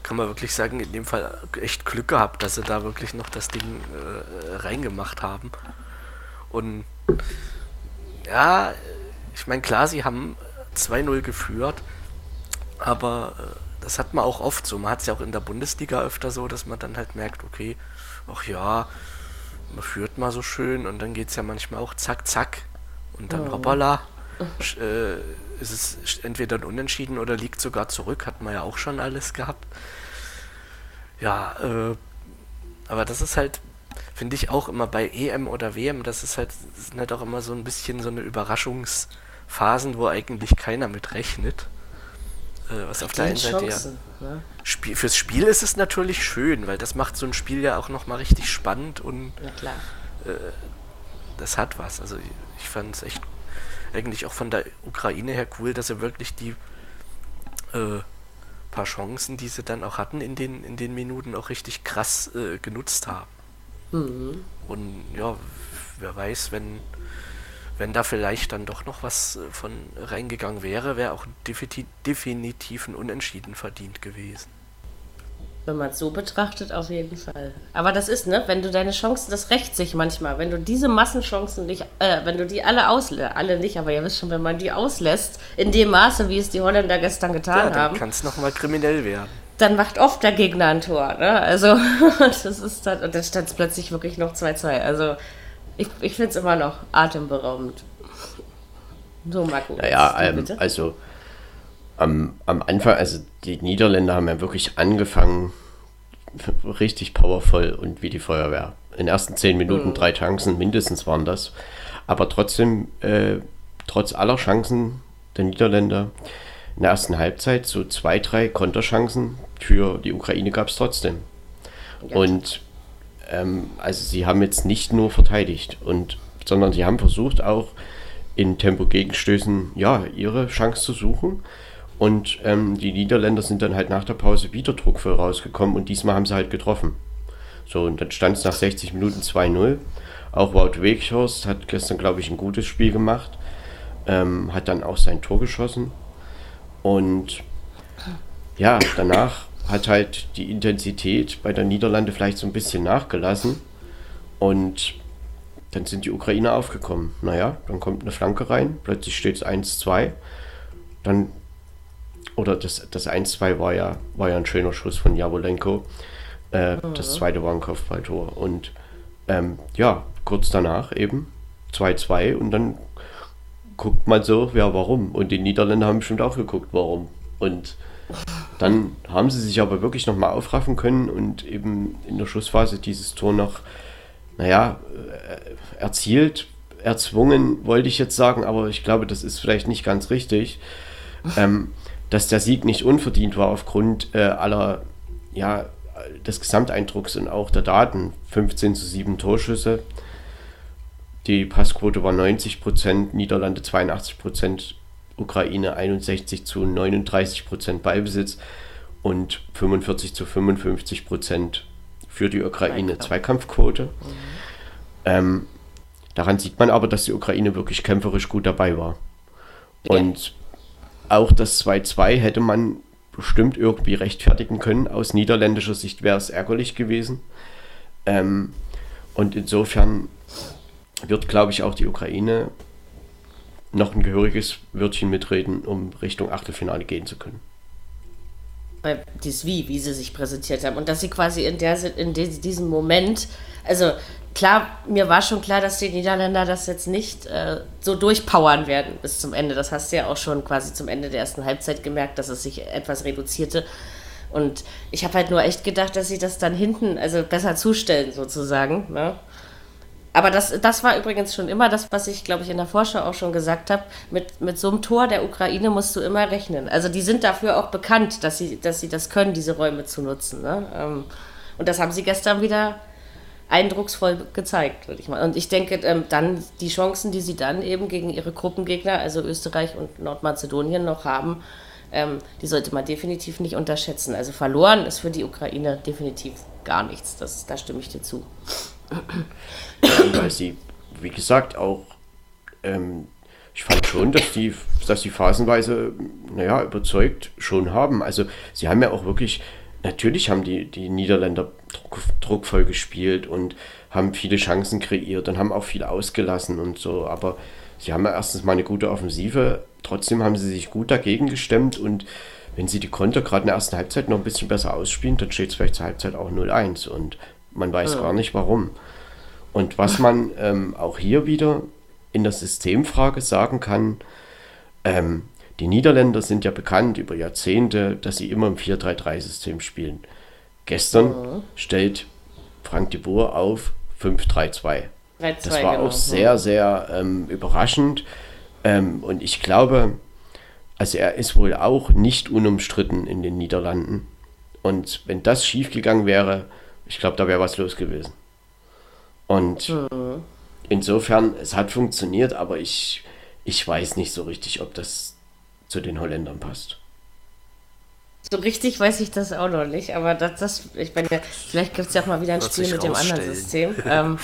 kann 0.04 0.18
man 0.18 0.28
wirklich 0.28 0.54
sagen, 0.54 0.80
in 0.80 0.92
dem 0.92 1.06
Fall 1.06 1.36
echt 1.60 1.86
Glück 1.86 2.10
gehabt, 2.10 2.44
dass 2.44 2.54
sie 2.54 2.62
da 2.62 2.84
wirklich 2.84 3.16
noch 3.16 3.30
das 3.30 3.48
Ding 3.48 3.64
äh, 3.64 4.58
reingemacht 4.58 5.24
haben. 5.24 5.52
Und 6.52 6.84
ja, 8.28 8.74
ich 9.34 9.48
meine, 9.48 9.64
klar, 9.64 9.88
sie 9.88 10.04
haben 10.04 10.36
2-0 10.76 11.22
geführt 11.22 11.82
aber 12.80 13.34
äh, 13.40 13.44
das 13.82 14.00
hat 14.00 14.14
man 14.14 14.24
auch 14.24 14.40
oft 14.40 14.66
so. 14.66 14.78
Man 14.78 14.92
hat 14.92 15.02
es 15.02 15.08
ja 15.08 15.14
auch 15.14 15.22
in 15.22 15.32
der 15.32 15.40
Bundesliga 15.40 16.02
öfter 16.02 16.32
so, 16.32 16.48
dass 16.48 16.66
man 16.66 16.80
dann 16.80 16.98
halt 16.98 17.16
merkt, 17.16 17.44
okay, 17.44 17.76
ach 18.32 18.46
ja, 18.46 18.88
man 19.74 19.84
führt 19.84 20.18
mal 20.18 20.32
so 20.32 20.42
schön 20.42 20.86
und 20.88 21.00
dann 21.00 21.14
geht 21.14 21.30
es 21.30 21.36
ja 21.36 21.44
manchmal 21.44 21.82
auch 21.82 21.94
zack, 21.94 22.28
zack 22.28 22.64
und 23.14 23.34
dann 23.34 23.48
oh. 23.48 23.54
hoppala. 23.54 24.02
Äh, 24.80 25.16
ist 25.60 25.72
es 25.72 26.20
entweder 26.24 26.58
ein 26.58 26.64
Unentschieden 26.64 27.18
oder 27.18 27.38
liegt 27.38 27.62
sogar 27.62 27.88
zurück, 27.88 28.26
hat 28.26 28.42
man 28.42 28.54
ja 28.54 28.62
auch 28.62 28.78
schon 28.78 29.00
alles 29.00 29.34
gehabt. 29.34 29.66
Ja, 31.20 31.56
äh, 31.62 31.96
aber 32.88 33.06
das 33.06 33.22
ist 33.22 33.38
halt, 33.38 33.62
finde 34.14 34.36
ich 34.36 34.50
auch 34.50 34.68
immer 34.68 34.88
bei 34.88 35.08
EM 35.08 35.48
oder 35.48 35.76
WM, 35.76 36.04
das 36.04 36.24
ist 36.24 36.38
halt, 36.38 36.50
das 36.76 36.88
sind 36.88 37.00
halt 37.00 37.14
auch 37.14 37.22
immer 37.22 37.42
so 37.42 37.54
ein 37.54 37.64
bisschen 37.64 38.02
so 38.02 38.10
eine 38.10 38.22
Überraschungsphasen, 38.22 39.98
wo 39.98 40.08
eigentlich 40.08 40.56
keiner 40.56 40.88
mit 40.88 41.14
rechnet. 41.14 41.68
Äh, 42.70 42.88
was 42.88 43.04
auf 43.04 43.12
der 43.14 43.26
einen 43.26 43.38
Seite 43.38 43.66
ja. 43.66 43.78
Ne? 44.20 44.42
Spiel, 44.64 44.96
fürs 44.96 45.16
Spiel 45.16 45.44
ist 45.44 45.64
es 45.64 45.76
natürlich 45.76 46.24
schön, 46.24 46.68
weil 46.68 46.78
das 46.78 46.96
macht 46.96 47.18
so 47.18 47.26
ein 47.26 47.34
Spiel 47.34 47.62
ja 47.62 47.78
auch 47.78 47.90
nochmal 47.90 48.18
richtig 48.18 48.50
spannend 48.50 49.02
und 49.02 49.34
äh, 50.26 50.32
das 51.38 51.58
hat 51.58 51.78
was. 51.78 52.00
Also 52.00 52.18
ich, 52.18 52.24
ich 52.60 52.70
fand 52.70 52.96
es 52.96 53.04
echt 53.04 53.22
eigentlich 53.94 54.26
auch 54.26 54.34
von 54.34 54.50
der 54.50 54.66
Ukraine 54.84 55.34
her 55.34 55.48
cool, 55.60 55.74
dass 55.74 55.88
sie 55.88 56.02
wirklich 56.02 56.34
die 56.36 56.56
äh, 57.74 58.00
paar 58.72 58.86
Chancen, 58.86 59.38
die 59.38 59.48
sie 59.48 59.64
dann 59.64 59.84
auch 59.84 59.98
hatten 59.98 60.22
in 60.22 60.36
den, 60.36 60.64
in 60.64 60.78
den 60.78 60.96
Minuten, 60.96 61.36
auch 61.36 61.50
richtig 61.50 61.84
krass 61.84 62.34
äh, 62.36 62.58
genutzt 62.60 63.08
haben. 63.08 63.28
Mhm. 63.92 64.44
Und 64.68 65.06
ja, 65.16 65.36
wer 66.00 66.16
weiß, 66.16 66.52
wenn 66.52 66.80
wenn 67.84 67.92
da 67.92 68.04
vielleicht 68.04 68.54
dann 68.54 68.66
doch 68.66 68.86
noch 68.86 69.04
was 69.04 69.36
äh, 69.36 69.52
von 69.52 69.74
reingegangen 69.98 70.64
wäre, 70.64 70.96
wäre 70.96 71.12
auch 71.12 71.26
definitiv 71.46 72.88
ein 72.88 72.96
Unentschieden 72.96 73.56
verdient 73.56 74.02
gewesen. 74.02 74.48
Wenn 75.66 75.76
man 75.76 75.90
es 75.90 76.00
so 76.00 76.12
betrachtet, 76.12 76.72
auf 76.72 76.90
jeden 76.90 77.18
Fall. 77.18 77.54
Aber 77.74 77.92
das 77.92 78.08
ist, 78.08 78.26
ne, 78.26 78.42
wenn 78.48 78.62
du 78.62 78.72
deine 78.72 78.92
Chancen, 78.92 79.32
das 79.32 79.50
rächt 79.50 79.76
sich 79.76 79.96
manchmal, 79.96 80.38
wenn 80.38 80.50
du 80.50 80.60
diese 80.60 80.88
Massenchancen 80.88 81.66
nicht, 81.66 81.86
äh, 82.00 82.22
wenn 82.24 82.38
du 82.38 82.46
die 82.46 82.64
alle 82.64 82.88
auslässt, 82.88 83.36
alle 83.36 83.60
nicht, 83.60 83.78
aber 83.78 83.92
ihr 83.92 84.02
wisst 84.02 84.20
schon, 84.20 84.30
wenn 84.30 84.42
man 84.42 84.60
die 84.60 84.72
auslässt, 84.72 85.42
in 85.58 85.74
dem 85.74 85.90
Maße, 85.90 86.30
wie 86.30 86.38
es 86.38 86.50
die 86.50 86.62
Holländer 86.62 87.00
gestern 87.00 87.34
getan 87.34 87.58
ja, 87.58 87.70
dann 87.70 87.76
haben. 87.76 87.98
kann 87.98 88.10
es 88.10 88.24
nochmal 88.24 88.54
kriminell 88.54 89.04
werden. 89.04 89.28
Dann 89.58 89.76
macht 89.76 90.00
oft 90.00 90.24
der 90.24 90.32
Gegner 90.32 90.68
ein 90.68 90.80
Tor, 90.80 91.16
ne? 91.16 91.42
Also, 91.42 91.78
das 92.20 92.46
ist 92.46 92.86
dann, 92.86 93.02
und 93.02 93.14
dann 93.14 93.24
stand 93.24 93.50
es 93.50 93.54
plötzlich 93.54 93.92
wirklich 93.92 94.18
noch 94.18 94.34
2-2. 94.34 94.80
Also, 94.80 95.18
ich, 95.78 95.88
ich 96.02 96.16
finde 96.16 96.30
es 96.30 96.36
immer 96.36 96.56
noch 96.56 96.78
atemberaubend. 96.92 97.84
So, 99.30 99.46
Marco. 99.46 99.76
Naja, 99.76 100.16
ähm, 100.22 100.46
also 100.58 100.96
am, 101.98 102.34
am 102.46 102.62
Anfang, 102.62 102.96
also 102.96 103.20
die 103.44 103.58
Niederländer 103.58 104.16
haben 104.16 104.28
ja 104.28 104.42
wirklich 104.42 104.78
angefangen, 104.78 105.54
richtig 106.64 107.14
powervoll 107.14 107.72
und 107.72 108.02
wie 108.02 108.10
die 108.10 108.20
Feuerwehr. 108.20 108.74
In 108.92 108.98
den 108.98 109.08
ersten 109.08 109.38
zehn 109.38 109.58
Minuten 109.58 109.90
mhm. 109.90 109.94
drei 109.94 110.12
Chancen 110.12 110.58
mindestens 110.58 111.08
waren 111.08 111.26
das. 111.26 111.52
Aber 112.08 112.28
trotzdem, 112.28 112.88
äh, 113.02 113.38
trotz 113.88 114.14
aller 114.14 114.36
Chancen 114.36 115.02
der 115.38 115.46
Niederländer 115.46 116.12
in 116.76 116.82
der 116.82 116.92
ersten 116.92 117.18
Halbzeit, 117.18 117.66
so 117.66 117.84
zwei, 117.86 118.20
drei 118.20 118.50
Konterchancen 118.50 119.38
für 119.60 120.00
die 120.00 120.12
Ukraine 120.12 120.52
gab 120.52 120.70
es 120.70 120.76
trotzdem. 120.76 121.20
Ja. 122.10 122.18
Und 122.18 122.62
ähm, 123.30 123.72
also 123.78 124.04
sie 124.04 124.26
haben 124.26 124.42
jetzt 124.42 124.66
nicht 124.66 124.94
nur 124.94 125.10
verteidigt, 125.10 125.78
und, 125.84 126.18
sondern 126.46 126.74
sie 126.74 126.86
haben 126.86 127.00
versucht 127.00 127.44
auch 127.44 127.70
in 128.36 128.58
Tempo-Gegenstößen 128.58 129.72
ja, 129.76 130.06
ihre 130.16 130.48
Chance 130.48 130.82
zu 130.82 130.94
suchen. 130.94 131.44
Und 132.00 132.40
ähm, 132.44 132.78
die 132.78 132.92
Niederländer 132.92 133.42
sind 133.42 133.62
dann 133.62 133.76
halt 133.76 133.90
nach 133.90 134.04
der 134.04 134.16
Pause 134.16 134.52
wieder 134.52 134.74
druckvoll 134.74 135.14
rausgekommen 135.14 135.76
und 135.76 135.90
diesmal 135.90 136.16
haben 136.16 136.26
sie 136.26 136.34
halt 136.34 136.50
getroffen. 136.50 136.96
So, 137.66 137.84
und 137.84 138.02
dann 138.02 138.12
stand 138.12 138.38
es 138.38 138.44
nach 138.44 138.54
60 138.54 138.94
Minuten 138.94 139.22
2-0. 139.22 139.78
Auch 140.32 140.54
Wout 140.54 140.82
Weghorst 140.82 141.46
hat 141.46 141.68
gestern, 141.68 141.98
glaube 141.98 142.20
ich, 142.20 142.30
ein 142.30 142.38
gutes 142.38 142.66
Spiel 142.66 142.92
gemacht. 142.92 143.38
Ähm, 144.06 144.54
hat 144.54 144.68
dann 144.68 144.84
auch 144.84 144.98
sein 144.98 145.22
Tor 145.22 145.40
geschossen. 145.40 145.92
Und 146.82 147.42
ja, 148.58 148.80
danach 148.98 149.46
hat 149.68 149.88
halt 149.88 150.28
die 150.36 150.52
Intensität 150.52 151.42
bei 151.42 151.54
der 151.54 151.64
Niederlande 151.64 152.12
vielleicht 152.12 152.38
so 152.38 152.48
ein 152.48 152.54
bisschen 152.54 152.84
nachgelassen. 152.84 153.62
Und 154.40 154.96
dann 155.72 155.86
sind 155.86 156.06
die 156.06 156.12
Ukrainer 156.12 156.54
aufgekommen. 156.54 157.14
Naja, 157.22 157.58
dann 157.68 157.80
kommt 157.80 158.04
eine 158.04 158.12
Flanke 158.12 158.50
rein, 158.50 158.78
plötzlich 158.84 159.18
steht 159.18 159.36
es 159.36 159.46
1-2. 159.46 160.12
Dann, 161.04 161.30
oder 162.36 162.56
das, 162.56 162.88
das 162.92 163.08
1-2 163.08 163.60
war 163.60 163.74
ja, 163.74 163.98
war 164.16 164.30
ja 164.30 164.38
ein 164.38 164.46
schöner 164.46 164.74
Schuss 164.74 164.98
von 164.98 165.16
Jawolenko. 165.16 165.86
Äh, 166.52 166.76
mhm. 166.76 166.94
Das 166.96 167.16
zweite 167.16 167.42
war 167.44 167.54
ein 167.54 167.60
Kopfballtor. 167.60 168.38
Und 168.38 168.72
ähm, 169.28 169.58
ja, 169.76 170.04
kurz 170.26 170.50
danach 170.50 170.96
eben 170.96 171.32
2-2 171.74 172.36
und 172.36 172.52
dann 172.52 172.78
guckt 173.78 174.08
man 174.08 174.24
so, 174.24 174.52
ja, 174.54 174.74
warum? 174.74 175.12
Und 175.12 175.32
die 175.32 175.40
Niederländer 175.40 175.88
haben 175.88 176.00
bestimmt 176.00 176.22
auch 176.22 176.36
geguckt, 176.36 176.70
warum. 176.72 177.10
Und 177.40 177.76
dann 178.60 178.96
haben 179.08 179.30
sie 179.30 179.42
sich 179.42 179.62
aber 179.62 179.82
wirklich 179.82 180.08
nochmal 180.08 180.32
aufraffen 180.32 180.76
können 180.76 181.10
und 181.10 181.46
eben 181.46 181.96
in 182.08 182.18
der 182.18 182.26
Schlussphase 182.26 182.80
dieses 182.80 183.16
Tor 183.16 183.34
noch, 183.34 183.62
naja, 184.38 184.80
äh, 184.94 185.82
erzielt, 185.82 186.48
erzwungen, 186.84 187.66
wollte 187.66 187.88
ich 187.88 187.98
jetzt 187.98 188.16
sagen, 188.16 188.44
aber 188.44 188.68
ich 188.68 188.84
glaube, 188.84 189.08
das 189.08 189.24
ist 189.24 189.40
vielleicht 189.40 189.68
nicht 189.68 189.84
ganz 189.84 190.10
richtig, 190.10 190.60
ähm, 191.38 191.72
dass 192.10 192.28
der 192.28 192.40
Sieg 192.40 192.66
nicht 192.66 192.84
unverdient 192.84 193.38
war 193.38 193.48
aufgrund 193.48 194.14
äh, 194.14 194.22
aller, 194.22 194.84
ja, 195.34 195.66
des 196.26 196.40
Gesamteindrucks 196.40 197.16
und 197.16 197.28
auch 197.28 197.50
der 197.50 197.62
Daten. 197.62 198.14
15 198.30 198.76
zu 198.76 198.86
7 198.86 199.18
Torschüsse. 199.18 199.84
Die 201.28 201.46
Passquote 201.46 202.04
war 202.04 202.12
90 202.12 202.62
Prozent, 202.62 203.14
Niederlande 203.14 203.62
82 203.62 204.18
Prozent, 204.18 204.76
Ukraine 205.18 205.76
61 205.76 206.46
zu 206.46 206.66
39 206.66 207.46
Prozent 207.46 207.84
Ballbesitz 207.84 208.38
und 209.02 209.42
45 209.54 210.14
zu 210.14 210.26
55 210.26 211.06
Prozent 211.06 211.66
für 212.08 212.30
die 212.30 212.42
Ukraine 212.42 212.98
Zweikampfquote. 212.98 213.84
Mhm. 213.84 213.90
Ähm, 215.06 215.48
daran 216.16 216.40
sieht 216.40 216.60
man 216.60 216.70
aber, 216.70 216.88
dass 216.88 217.06
die 217.06 217.14
Ukraine 217.14 217.56
wirklich 217.56 217.84
kämpferisch 217.84 218.30
gut 218.30 218.46
dabei 218.46 218.78
war. 218.78 218.98
Ja. 219.84 219.98
Und 219.98 220.34
auch 221.10 221.32
das 221.32 221.64
2-2 221.66 222.16
hätte 222.18 222.40
man 222.40 222.78
bestimmt 223.16 223.58
irgendwie 223.58 223.94
rechtfertigen 223.94 224.60
können. 224.60 224.88
Aus 224.88 225.14
niederländischer 225.14 225.76
Sicht 225.76 226.02
wäre 226.02 226.18
es 226.18 226.30
ärgerlich 226.30 226.76
gewesen. 226.76 227.20
Ähm, 228.06 228.54
und 229.14 229.36
insofern 229.36 230.08
wird, 231.06 231.28
glaube 231.28 231.52
ich, 231.52 231.64
auch 231.64 231.76
die 231.76 231.86
Ukraine 231.86 232.50
noch 233.74 233.96
ein 233.96 234.04
gehöriges 234.04 234.58
Wörtchen 234.72 235.10
mitreden, 235.10 235.62
um 235.62 235.92
Richtung 236.02 236.32
Achtelfinale 236.32 236.86
gehen 236.86 237.06
zu 237.06 237.18
können. 237.18 237.40
Bei 238.82 239.04
dies 239.24 239.46
Wie, 239.46 239.68
wie 239.68 239.80
sie 239.80 239.94
sich 239.94 240.14
präsentiert 240.14 240.64
haben. 240.64 240.78
Und 240.78 240.90
dass 240.90 241.02
sie 241.02 241.10
quasi 241.10 241.46
in, 241.46 241.58
der, 241.58 241.98
in 241.98 242.14
diesem 242.14 242.68
Moment, 242.68 243.28
also 243.64 243.94
klar, 244.36 244.80
mir 244.88 245.10
war 245.10 245.22
schon 245.22 245.42
klar, 245.42 245.62
dass 245.62 245.80
die 245.80 245.90
Niederländer 245.90 246.46
das 246.46 246.68
jetzt 246.68 246.88
nicht 246.88 247.26
äh, 247.26 247.62
so 247.80 247.96
durchpowern 247.96 248.68
werden 248.68 248.98
bis 249.02 249.20
zum 249.20 249.34
Ende. 249.34 249.56
Das 249.56 249.72
hast 249.72 249.92
du 249.92 249.98
ja 249.98 250.08
auch 250.08 250.18
schon 250.18 250.44
quasi 250.44 250.74
zum 250.74 250.88
Ende 250.88 251.10
der 251.10 251.22
ersten 251.22 251.46
Halbzeit 251.46 251.82
gemerkt, 251.82 252.20
dass 252.20 252.30
es 252.30 252.44
sich 252.44 252.68
etwas 252.68 253.06
reduzierte. 253.06 253.66
Und 254.32 254.64
ich 254.92 255.04
habe 255.04 255.14
halt 255.14 255.30
nur 255.30 255.42
echt 255.42 255.64
gedacht, 255.64 255.96
dass 255.96 256.08
sie 256.10 256.18
das 256.18 256.38
dann 256.38 256.54
hinten, 256.54 256.98
also 256.98 257.24
besser 257.24 257.56
zustellen 257.56 258.12
sozusagen. 258.12 258.92
Ne? 258.92 259.16
Aber 260.14 260.30
das, 260.30 260.62
das 260.62 260.84
war 260.84 260.96
übrigens 260.96 261.34
schon 261.34 261.50
immer 261.50 261.70
das, 261.70 261.92
was 261.92 262.08
ich, 262.08 262.24
glaube 262.24 262.44
ich, 262.44 262.50
in 262.50 262.58
der 262.58 262.68
Vorschau 262.68 263.00
auch 263.00 263.16
schon 263.16 263.34
gesagt 263.34 263.72
habe. 263.72 263.84
Mit, 264.12 264.42
mit 264.42 264.60
so 264.60 264.70
einem 264.70 264.84
Tor 264.84 265.08
der 265.08 265.24
Ukraine 265.26 265.72
musst 265.72 265.96
du 265.96 266.02
immer 266.02 266.30
rechnen. 266.30 266.70
Also 266.70 266.88
die 266.88 267.02
sind 267.02 267.24
dafür 267.24 267.58
auch 267.58 267.72
bekannt, 267.72 268.24
dass 268.24 268.38
sie, 268.38 268.60
dass 268.62 268.80
sie 268.80 268.90
das 268.90 269.10
können, 269.10 269.34
diese 269.34 269.58
Räume 269.58 269.86
zu 269.86 270.04
nutzen. 270.04 270.44
Ne? 270.44 270.68
Ähm, 270.76 271.04
und 271.58 271.68
das 271.68 271.80
haben 271.80 271.92
sie 271.92 272.04
gestern 272.04 272.42
wieder 272.42 272.80
eindrucksvoll 273.50 274.28
gezeigt, 274.34 274.88
würde 274.88 275.02
ich 275.02 275.08
mal. 275.08 275.24
Und 275.24 275.36
ich 275.36 275.50
denke, 275.50 275.76
ähm, 275.76 276.04
dann 276.10 276.44
die 276.62 276.70
Chancen, 276.70 277.12
die 277.12 277.22
sie 277.22 277.36
dann 277.36 277.64
eben 277.64 277.88
gegen 277.88 278.10
ihre 278.12 278.32
Gruppengegner, 278.32 279.00
also 279.00 279.22
Österreich 279.22 279.76
und 279.76 280.00
Nordmazedonien, 280.00 280.86
noch 280.86 281.06
haben, 281.06 281.44
ähm, 281.92 282.20
die 282.42 282.48
sollte 282.48 282.74
man 282.74 282.86
definitiv 282.86 283.40
nicht 283.40 283.56
unterschätzen. 283.56 284.14
Also 284.16 284.32
verloren 284.32 284.86
ist 284.86 285.00
für 285.00 285.12
die 285.12 285.24
Ukraine 285.24 285.78
definitiv 285.86 286.34
gar 286.64 286.84
nichts. 286.84 287.18
Das, 287.18 287.46
da 287.48 287.58
stimme 287.58 287.80
ich 287.80 287.90
dir 287.90 288.02
zu. 288.02 288.24
Weil 290.14 290.32
sie, 290.32 290.56
wie 291.02 291.10
gesagt, 291.10 291.58
auch 291.58 291.86
ähm, 292.64 293.08
ich 293.56 293.64
fand 293.64 293.86
schon, 293.86 294.12
dass 294.12 294.32
die, 294.34 294.54
dass 294.88 295.02
die 295.02 295.10
phasenweise, 295.10 295.94
naja, 296.36 296.64
überzeugt 296.64 297.32
schon 297.38 297.72
haben. 297.72 298.02
Also 298.02 298.26
sie 298.54 298.68
haben 298.68 298.82
ja 298.82 298.92
auch 298.92 299.06
wirklich 299.06 299.42
natürlich 299.84 300.30
haben 300.30 300.44
die, 300.44 300.66
die 300.66 300.90
Niederländer 300.90 301.52
druck, 301.72 302.00
druckvoll 302.22 302.66
gespielt 302.66 303.28
und 303.28 303.56
haben 303.92 304.14
viele 304.14 304.38
Chancen 304.38 304.80
kreiert 304.80 305.28
und 305.28 305.38
haben 305.38 305.52
auch 305.52 305.64
viel 305.64 305.84
ausgelassen 305.84 306.60
und 306.60 306.80
so. 306.80 307.06
Aber 307.06 307.38
sie 307.78 307.94
haben 307.94 308.06
ja 308.06 308.12
erstens 308.12 308.44
mal 308.44 308.54
eine 308.54 308.64
gute 308.64 308.90
Offensive. 308.90 309.64
Trotzdem 309.84 310.24
haben 310.24 310.38
sie 310.38 310.50
sich 310.50 310.72
gut 310.72 310.90
dagegen 310.90 311.28
gestemmt 311.28 311.78
und 311.78 312.06
wenn 312.56 312.68
sie 312.68 312.80
die 312.80 312.88
Konter 312.90 313.22
gerade 313.22 313.42
in 313.44 313.48
der 313.48 313.56
ersten 313.56 313.76
Halbzeit 313.76 314.10
noch 314.10 314.18
ein 314.18 314.24
bisschen 314.24 314.48
besser 314.48 314.74
ausspielen, 314.74 315.18
dann 315.18 315.32
steht 315.32 315.50
es 315.50 315.56
vielleicht 315.56 315.76
zur 315.76 315.88
Halbzeit 315.88 316.16
auch 316.16 316.32
0-1 316.32 316.88
und 316.88 317.18
man 317.52 317.74
weiß 317.74 317.96
ja. 317.96 318.02
gar 318.02 318.14
nicht 318.14 318.34
warum. 318.34 318.72
Und 319.54 319.78
was 319.78 320.00
man 320.00 320.32
ähm, 320.38 320.76
auch 320.76 320.98
hier 320.98 321.26
wieder 321.26 321.62
in 322.12 322.24
der 322.24 322.32
Systemfrage 322.32 323.22
sagen 323.22 323.60
kann, 323.60 323.98
ähm, 324.84 325.24
die 325.60 325.68
Niederländer 325.68 326.22
sind 326.22 326.44
ja 326.44 326.52
bekannt 326.52 326.98
über 326.98 327.16
Jahrzehnte, 327.16 327.96
dass 327.96 328.18
sie 328.18 328.32
immer 328.32 328.48
im 328.48 328.58
4-3-3-System 328.58 329.60
spielen. 329.60 330.04
Gestern 330.66 331.06
mhm. 331.06 331.44
stellt 331.56 332.08
Frank 332.64 332.92
de 332.92 333.00
Boer 333.00 333.36
auf 333.36 333.74
5-3-2. 334.02 334.84
Das 335.20 335.52
war 335.52 335.60
genau. 335.60 335.88
auch 335.88 335.92
sehr, 335.92 336.38
sehr 336.38 336.88
ähm, 336.92 337.28
überraschend. 337.28 338.04
Ähm, 338.64 339.04
und 339.04 339.22
ich 339.22 339.42
glaube, 339.42 339.94
also 340.78 340.98
er 340.98 341.16
ist 341.16 341.36
wohl 341.36 341.54
auch 341.54 341.92
nicht 341.92 342.30
unumstritten 342.30 343.08
in 343.08 343.22
den 343.22 343.38
Niederlanden. 343.38 344.08
Und 344.64 345.04
wenn 345.06 345.24
das 345.24 345.46
schiefgegangen 345.46 346.06
wäre, 346.06 346.46
ich 346.88 347.00
glaube, 347.00 347.16
da 347.16 347.28
wäre 347.28 347.40
was 347.40 347.58
los 347.58 347.76
gewesen. 347.76 348.14
Und 349.34 349.70
mhm. 349.70 350.24
insofern, 350.70 351.36
es 351.42 351.56
hat 351.56 351.72
funktioniert, 351.72 352.34
aber 352.34 352.60
ich, 352.60 353.04
ich 353.44 353.68
weiß 353.68 353.98
nicht 353.98 354.12
so 354.12 354.24
richtig, 354.24 354.62
ob 354.62 354.76
das 354.76 355.16
zu 355.68 355.82
den 355.82 356.00
Holländern 356.00 356.40
passt. 356.40 356.78
So 358.30 358.38
richtig 358.38 358.80
weiß 358.80 359.00
ich 359.00 359.10
das 359.10 359.34
auch 359.34 359.50
noch 359.50 359.66
nicht, 359.66 359.96
aber 359.96 360.14
das, 360.14 360.40
das 360.40 360.70
ich 360.76 360.94
meine, 360.94 361.10
vielleicht 361.50 361.74
gibt 361.74 361.88
es 361.88 361.96
ja 361.96 362.04
auch 362.04 362.06
mal 362.06 362.22
wieder 362.22 362.36
ein 362.36 362.42
Wird 362.42 362.54
Spiel 362.54 362.72
mit 362.72 362.84
dem 362.84 362.94
anderen 362.94 363.34
System. 363.34 363.76
Ähm. 363.86 364.20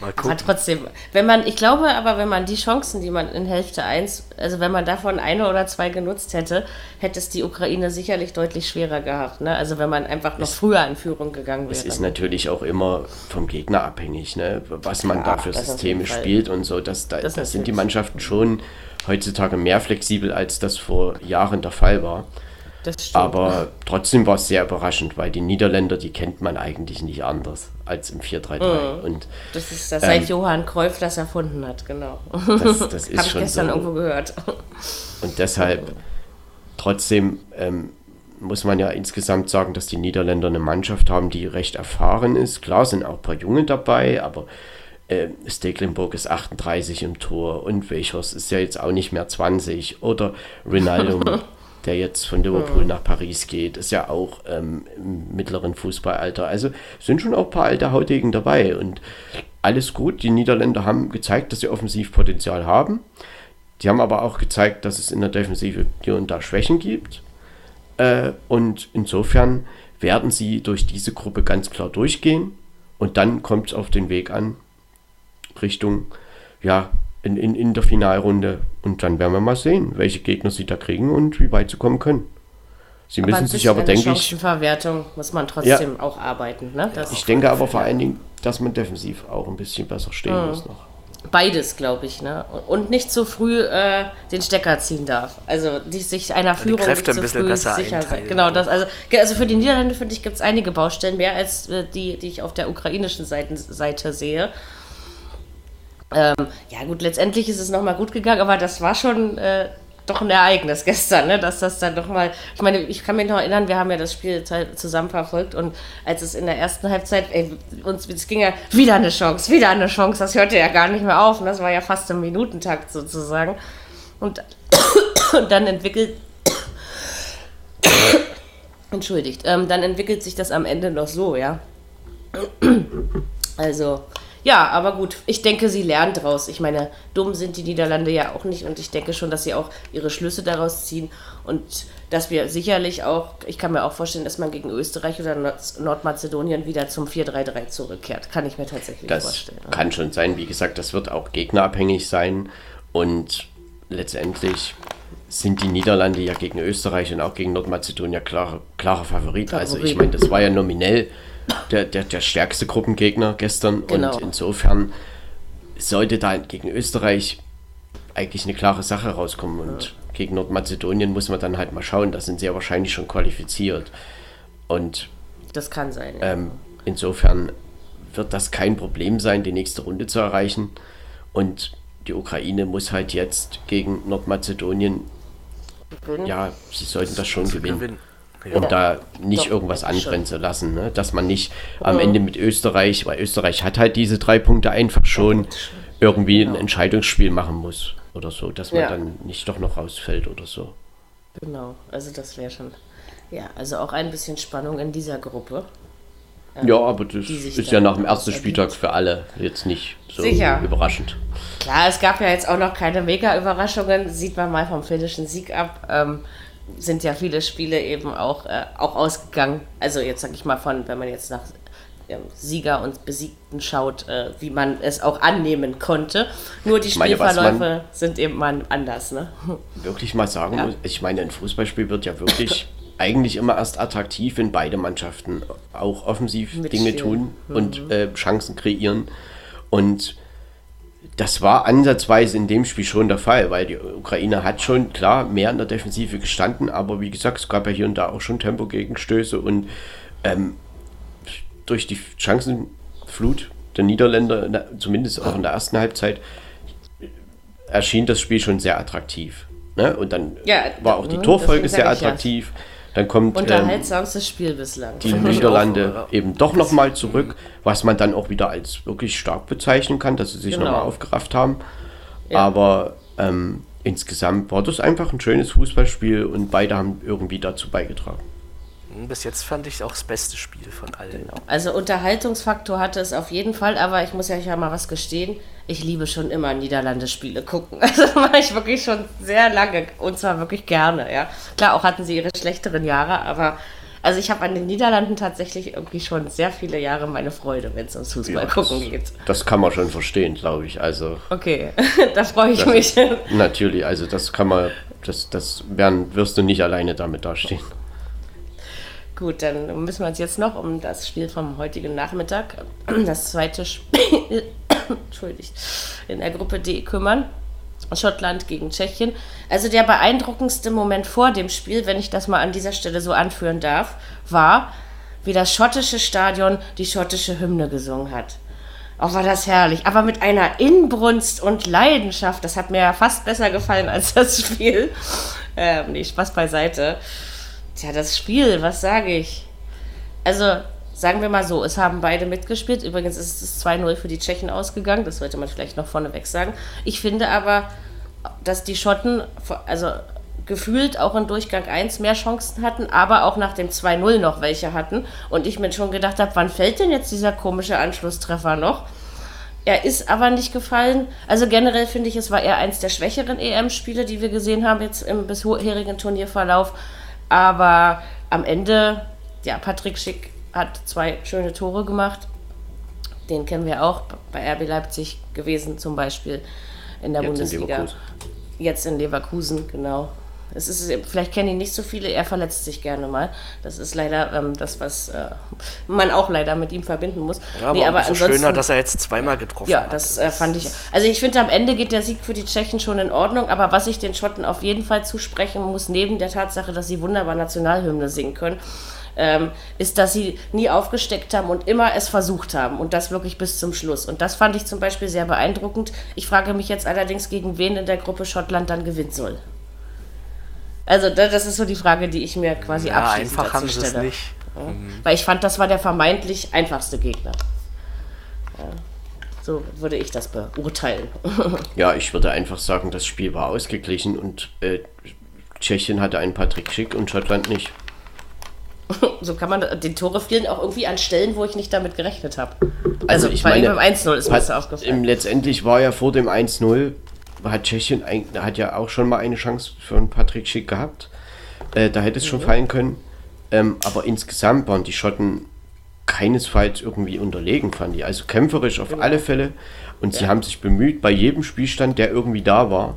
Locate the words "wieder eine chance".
118.70-119.50, 119.50-120.18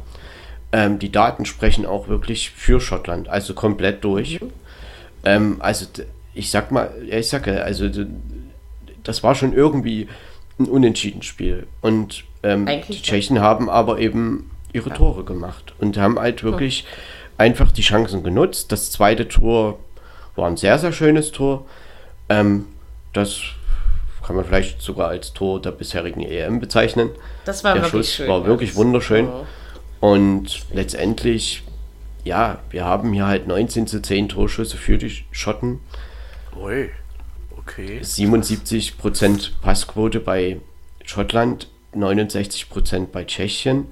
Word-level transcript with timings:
Ähm, 0.74 1.00
die 1.00 1.12
Daten 1.12 1.46
sprechen 1.46 1.86
auch 1.86 2.08
wirklich 2.10 2.50
für 2.52 2.82
Schottland, 2.82 3.30
also 3.30 3.54
komplett 3.54 4.04
durch. 4.04 4.42
Mhm. 4.42 4.50
Ähm, 5.24 5.56
also 5.60 5.86
ich 6.34 6.52
sag 6.52 6.72
mal, 6.72 6.92
ja, 7.06 7.18
ich 7.18 7.30
sag 7.30 7.48
ja, 7.48 7.56
also 7.56 7.88
das 9.04 9.24
war 9.24 9.36
schon 9.36 9.54
irgendwie 9.54 10.08
ein 10.60 10.66
Unentschieden-Spiel. 10.66 11.68
Und 11.82 12.26
ähm, 12.48 12.66
die 12.66 12.94
ja. 12.94 13.02
Tschechen 13.02 13.40
haben 13.40 13.70
aber 13.70 14.00
eben 14.00 14.50
ihre 14.74 14.92
Tore 14.92 15.24
gemacht 15.24 15.74
und 15.80 15.98
haben 15.98 16.20
halt 16.20 16.44
wirklich 16.44 16.86
einfach 17.38 17.72
die 17.72 17.82
Chancen 17.82 18.24
genutzt. 18.24 18.72
Das 18.72 18.92
zweite 18.92 19.28
Tor 19.28 19.80
war 20.36 20.48
ein 20.48 20.58
sehr, 20.58 20.78
sehr 20.78 20.92
schönes 20.92 21.32
Tor. 21.32 21.66
Ähm, 22.30 22.66
das 23.14 23.42
kann 24.26 24.36
man 24.36 24.46
vielleicht 24.46 24.82
sogar 24.82 25.10
als 25.10 25.34
Tor 25.34 25.62
der 25.62 25.72
bisherigen 25.72 26.22
EM 26.22 26.60
bezeichnen. 26.60 27.10
Das 27.46 27.64
war 27.64 27.74
der 27.74 27.84
wirklich 27.84 28.08
Schuss 28.08 28.16
schön. 28.16 28.28
war 28.28 28.42
ja. 28.42 28.46
wirklich 28.46 28.76
wunderschön. 28.76 29.26
Ja. 29.26 29.46
Und 30.00 30.66
letztendlich, 30.74 31.64
ja, 32.24 32.60
wir 32.70 32.86
haben 32.86 33.14
hier 33.14 33.26
halt 33.26 33.48
19 33.48 33.88
zu 33.88 34.02
10 34.02 34.30
Torschüsse 34.30 34.78
für 34.78 34.98
die 34.98 35.24
Schotten. 35.32 35.80
Ui. 36.62 36.90
Okay. 37.58 38.00
77% 38.02 39.52
Passquote 39.62 40.20
bei 40.20 40.60
Schottland, 41.04 41.68
69% 41.98 43.08
bei 43.12 43.24
Tschechien. 43.24 43.88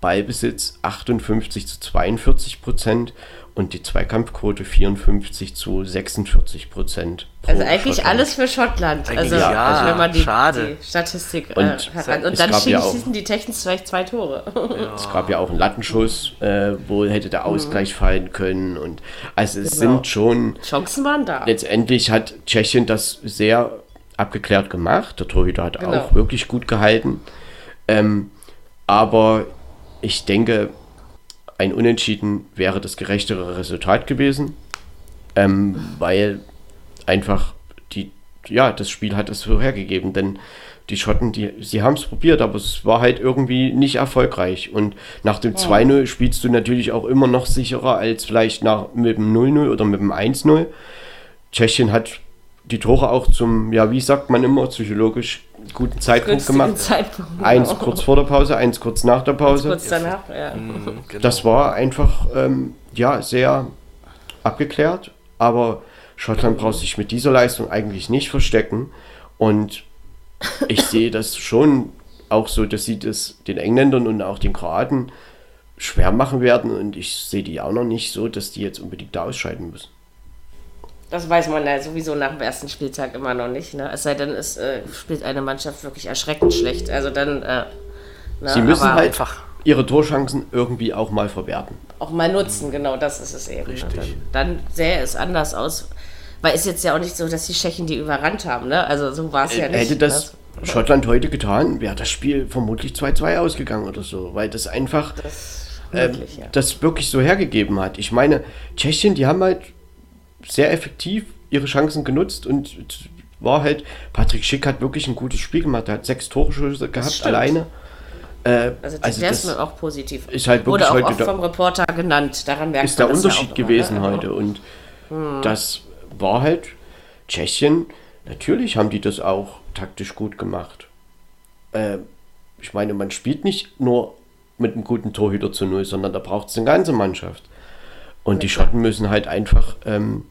Ballbesitz 0.00 0.78
58 0.82 1.66
zu 1.66 1.80
42 1.80 2.62
Prozent 2.62 3.12
und 3.56 3.72
die 3.72 3.82
Zweikampfquote 3.82 4.64
54 4.64 5.56
zu 5.56 5.82
46 5.84 6.70
Prozent. 6.70 7.26
Also 7.44 7.64
eigentlich 7.64 8.06
alles 8.06 8.34
für 8.34 8.46
Schottland. 8.46 9.08
Also, 9.10 9.34
ja, 9.34 9.50
also 9.64 9.90
wenn 9.90 9.96
man 9.96 10.12
die, 10.12 10.20
schade. 10.20 10.76
die 10.80 10.84
Statistik 10.86 11.48
Und 11.56 11.64
äh, 11.64 11.78
heran. 11.94 12.24
Und 12.26 12.38
dann 12.38 12.50
gab 12.52 12.64
ja 12.66 12.80
schießen 12.80 13.08
auch- 13.08 13.12
die 13.12 13.24
Technics 13.24 13.62
vielleicht 13.64 13.88
zwei 13.88 14.04
Tore. 14.04 14.44
Es 14.94 15.10
gab 15.12 15.28
ja 15.28 15.38
auch 15.38 15.50
einen 15.50 15.58
Lattenschuss, 15.58 16.34
äh, 16.38 16.74
wo 16.86 17.04
hätte 17.04 17.28
der 17.30 17.46
Ausgleich 17.46 17.92
fallen 17.94 18.30
können. 18.32 18.76
Und 18.76 19.02
also 19.34 19.58
es 19.60 19.80
Genau. 19.80 19.94
sind 19.94 20.06
schon 20.06 20.58
Chancen 20.62 21.04
waren 21.04 21.26
da. 21.26 21.44
letztendlich 21.44 22.12
hat 22.12 22.34
Tschechien 22.46 22.86
das 22.86 23.18
sehr 23.24 23.80
abgeklärt 24.18 24.68
gemacht. 24.68 25.18
Der 25.20 25.28
Torhüter 25.28 25.64
hat 25.64 25.78
Genau. 25.78 25.92
auch 25.96 26.14
wirklich 26.14 26.48
gut 26.48 26.68
gehalten. 26.68 27.20
Ähm, 27.86 28.30
aber 28.86 29.46
ich 30.02 30.24
denke, 30.24 30.70
ein 31.56 31.72
Unentschieden 31.72 32.46
wäre 32.54 32.80
das 32.80 32.96
gerechtere 32.96 33.56
Resultat 33.56 34.06
gewesen, 34.06 34.54
ähm, 35.34 35.76
weil 35.98 36.40
einfach 37.06 37.54
die, 37.92 38.12
ja, 38.46 38.72
das 38.72 38.90
Spiel 38.90 39.16
hat 39.16 39.28
es 39.30 39.40
so 39.40 39.60
hergegeben, 39.60 40.12
denn 40.12 40.38
die 40.90 40.96
Schotten, 40.96 41.32
die, 41.32 41.52
sie 41.60 41.82
haben 41.82 41.94
es 41.94 42.06
probiert, 42.06 42.40
aber 42.40 42.54
es 42.56 42.84
war 42.84 43.00
halt 43.00 43.20
irgendwie 43.20 43.72
nicht 43.72 43.96
erfolgreich. 43.96 44.72
Und 44.72 44.96
nach 45.22 45.38
dem 45.38 45.54
2-0 45.54 46.06
spielst 46.06 46.42
du 46.44 46.48
natürlich 46.48 46.92
auch 46.92 47.04
immer 47.04 47.26
noch 47.26 47.44
sicherer 47.44 47.96
als 47.98 48.24
vielleicht 48.24 48.64
nach, 48.64 48.94
mit 48.94 49.18
dem 49.18 49.36
0-0 49.36 49.70
oder 49.70 49.84
mit 49.84 50.00
dem 50.00 50.12
1-0. 50.12 50.66
Tschechien 51.52 51.92
hat 51.92 52.20
die 52.70 52.78
Tore 52.78 53.10
auch 53.10 53.30
zum, 53.30 53.72
ja, 53.72 53.90
wie 53.90 54.00
sagt 54.00 54.30
man 54.30 54.44
immer, 54.44 54.66
psychologisch 54.66 55.44
guten 55.74 56.00
Zeitpunkt 56.00 56.46
gemacht. 56.46 56.78
Zeitpunkt. 56.78 57.42
Eins 57.42 57.70
genau. 57.70 57.80
kurz 57.80 58.02
vor 58.02 58.16
der 58.16 58.24
Pause, 58.24 58.56
eins 58.56 58.78
kurz 58.80 59.04
nach 59.04 59.22
der 59.22 59.32
Pause. 59.32 59.68
Kurz 59.68 59.88
danach, 59.88 60.28
ja. 60.28 60.54
Mhm, 60.54 61.00
genau. 61.08 61.22
Das 61.22 61.44
war 61.44 61.74
einfach 61.74 62.26
ähm, 62.34 62.74
ja 62.92 63.22
sehr 63.22 63.66
abgeklärt, 64.42 65.10
aber 65.38 65.82
Schottland 66.16 66.58
braucht 66.58 66.78
sich 66.78 66.98
mit 66.98 67.10
dieser 67.10 67.30
Leistung 67.30 67.70
eigentlich 67.70 68.10
nicht 68.10 68.30
verstecken 68.30 68.90
und 69.38 69.84
ich 70.68 70.82
sehe 70.82 71.10
das 71.10 71.36
schon 71.36 71.90
auch 72.28 72.48
so, 72.48 72.66
dass 72.66 72.84
sie 72.84 72.98
das 72.98 73.38
den 73.46 73.58
Engländern 73.58 74.06
und 74.06 74.20
auch 74.22 74.38
den 74.38 74.52
Kroaten 74.52 75.10
schwer 75.76 76.12
machen 76.12 76.40
werden 76.40 76.70
und 76.70 76.96
ich 76.96 77.14
sehe 77.14 77.42
die 77.42 77.60
auch 77.60 77.72
noch 77.72 77.84
nicht 77.84 78.12
so, 78.12 78.28
dass 78.28 78.52
die 78.52 78.62
jetzt 78.62 78.80
unbedingt 78.80 79.14
da 79.14 79.24
ausscheiden 79.24 79.70
müssen. 79.70 79.88
Das 81.10 81.28
weiß 81.28 81.48
man 81.48 81.64
ja 81.64 81.80
sowieso 81.80 82.14
nach 82.14 82.32
dem 82.32 82.40
ersten 82.42 82.68
Spieltag 82.68 83.14
immer 83.14 83.32
noch 83.34 83.48
nicht. 83.48 83.74
Ne? 83.74 83.90
Es 83.92 84.02
sei 84.02 84.14
denn, 84.14 84.30
es 84.30 84.56
äh, 84.58 84.80
spielt 84.92 85.22
eine 85.22 85.40
Mannschaft 85.40 85.82
wirklich 85.82 86.06
erschreckend 86.06 86.52
schlecht. 86.52 86.90
Also 86.90 87.10
dann. 87.10 87.42
Äh, 87.42 87.64
ne? 88.40 88.48
Sie 88.52 88.60
müssen 88.60 88.82
Aber 88.84 88.94
halt 88.94 89.06
einfach- 89.08 89.42
ihre 89.64 89.84
Torchancen 89.86 90.46
irgendwie 90.52 90.94
auch 90.94 91.10
mal 91.10 91.28
verwerten. 91.28 91.76
auch 91.98 92.10
mal 92.10 92.30
nutzen, 92.32 92.70
genau 92.70 92.96
das 92.96 93.20
ist 93.20 93.34
es 93.34 93.48
eben. 93.48 93.66
ne? 93.66 93.72
Richtig. 93.74 94.16
Dann, 94.32 94.56
dann 94.56 94.60
sähe 94.72 94.98
es 95.00 95.16
anders 95.16 95.54
aus. 95.54 95.88
Weil 96.42 96.54
es 96.54 96.64
jetzt 96.64 96.84
ja 96.84 96.94
auch 96.94 97.00
nicht 97.00 97.16
so, 97.16 97.26
dass 97.28 97.46
die 97.46 97.52
Tschechen 97.52 97.86
die 97.86 97.96
überrannt 97.96 98.44
haben. 98.44 98.68
Ne? 98.68 98.86
Also 98.86 99.12
so 99.12 99.32
war 99.32 99.46
es 99.46 99.56
ja 99.56 99.66
nicht. 99.68 99.80
Hätte 99.80 99.96
das 99.96 100.34
ne? 100.60 100.66
Schottland 100.66 101.06
heute 101.06 101.28
getan, 101.28 101.80
wäre 101.80 101.96
das 101.96 102.08
Spiel 102.08 102.46
vermutlich 102.48 102.92
2-2 102.92 103.38
ausgegangen 103.38 103.88
oder 103.88 104.02
so, 104.02 104.34
weil 104.34 104.48
das 104.48 104.66
einfach 104.68 105.14
ähm, 105.92 106.12
Möglich, 106.12 106.36
ja. 106.38 106.46
das 106.52 106.80
wirklich 106.82 107.10
so 107.10 107.20
hergegeben 107.20 107.80
hat. 107.80 107.98
Ich 107.98 108.12
meine, 108.12 108.44
Tschechien, 108.76 109.14
die 109.14 109.26
haben 109.26 109.42
halt 109.42 109.62
sehr 110.46 110.72
effektiv 110.72 111.24
ihre 111.50 111.66
Chancen 111.66 112.04
genutzt 112.04 112.46
und 112.46 112.76
war 113.40 113.62
halt, 113.62 113.84
Patrick 114.12 114.44
Schick 114.44 114.66
hat 114.66 114.80
wirklich 114.80 115.06
ein 115.08 115.14
gutes 115.14 115.40
Spiel 115.40 115.62
gemacht. 115.62 115.88
Er 115.88 115.94
hat 115.94 116.06
sechs 116.06 116.28
Torschüsse 116.28 116.88
gehabt 116.88 117.22
alleine. 117.24 117.66
Äh, 118.44 118.72
Also, 118.82 118.98
also 119.00 119.20
der 119.20 119.30
das 119.30 119.44
ist 119.44 119.56
auch 119.56 119.76
positiv. 119.76 120.28
ist 120.28 120.46
halt 120.48 120.66
Wurde 120.66 120.84
wirklich 120.84 120.88
auch 120.90 120.94
heute 120.94 121.06
oft 121.06 121.20
der- 121.20 121.26
vom 121.26 121.40
Reporter 121.40 121.86
genannt. 121.86 122.46
Daran 122.48 122.70
merkt 122.72 122.84
ist 122.88 122.98
der 122.98 123.06
man 123.06 123.14
ja 123.14 123.22
Unterschied 123.22 123.50
auch 123.50 123.54
gewesen 123.54 123.96
immer, 123.96 124.10
ne? 124.10 124.16
heute. 124.16 124.32
Und 124.32 124.60
Hm. 125.08 125.40
das 125.42 125.80
war 126.18 126.42
halt 126.42 126.68
Tschechien. 127.28 127.86
Natürlich 128.26 128.76
haben 128.76 128.90
die 128.90 129.00
das 129.00 129.20
auch 129.20 129.60
taktisch 129.74 130.14
gut 130.14 130.36
gemacht. 130.38 130.86
Äh, 131.72 131.98
ich 132.60 132.74
meine, 132.74 132.92
man 132.94 133.10
spielt 133.10 133.44
nicht 133.44 133.80
nur 133.80 134.14
mit 134.58 134.74
einem 134.74 134.84
guten 134.84 135.12
Torhüter 135.12 135.52
zu 135.52 135.64
Null, 135.66 135.84
sondern 135.84 136.12
da 136.12 136.18
braucht 136.18 136.48
es 136.48 136.56
eine 136.56 136.66
ganze 136.66 136.92
Mannschaft. 136.92 137.44
Und 138.24 138.42
die 138.42 138.48
Schotten 138.48 138.80
müssen 138.80 139.08
halt 139.08 139.26
einfach 139.26 139.76
ähm, 139.86 140.26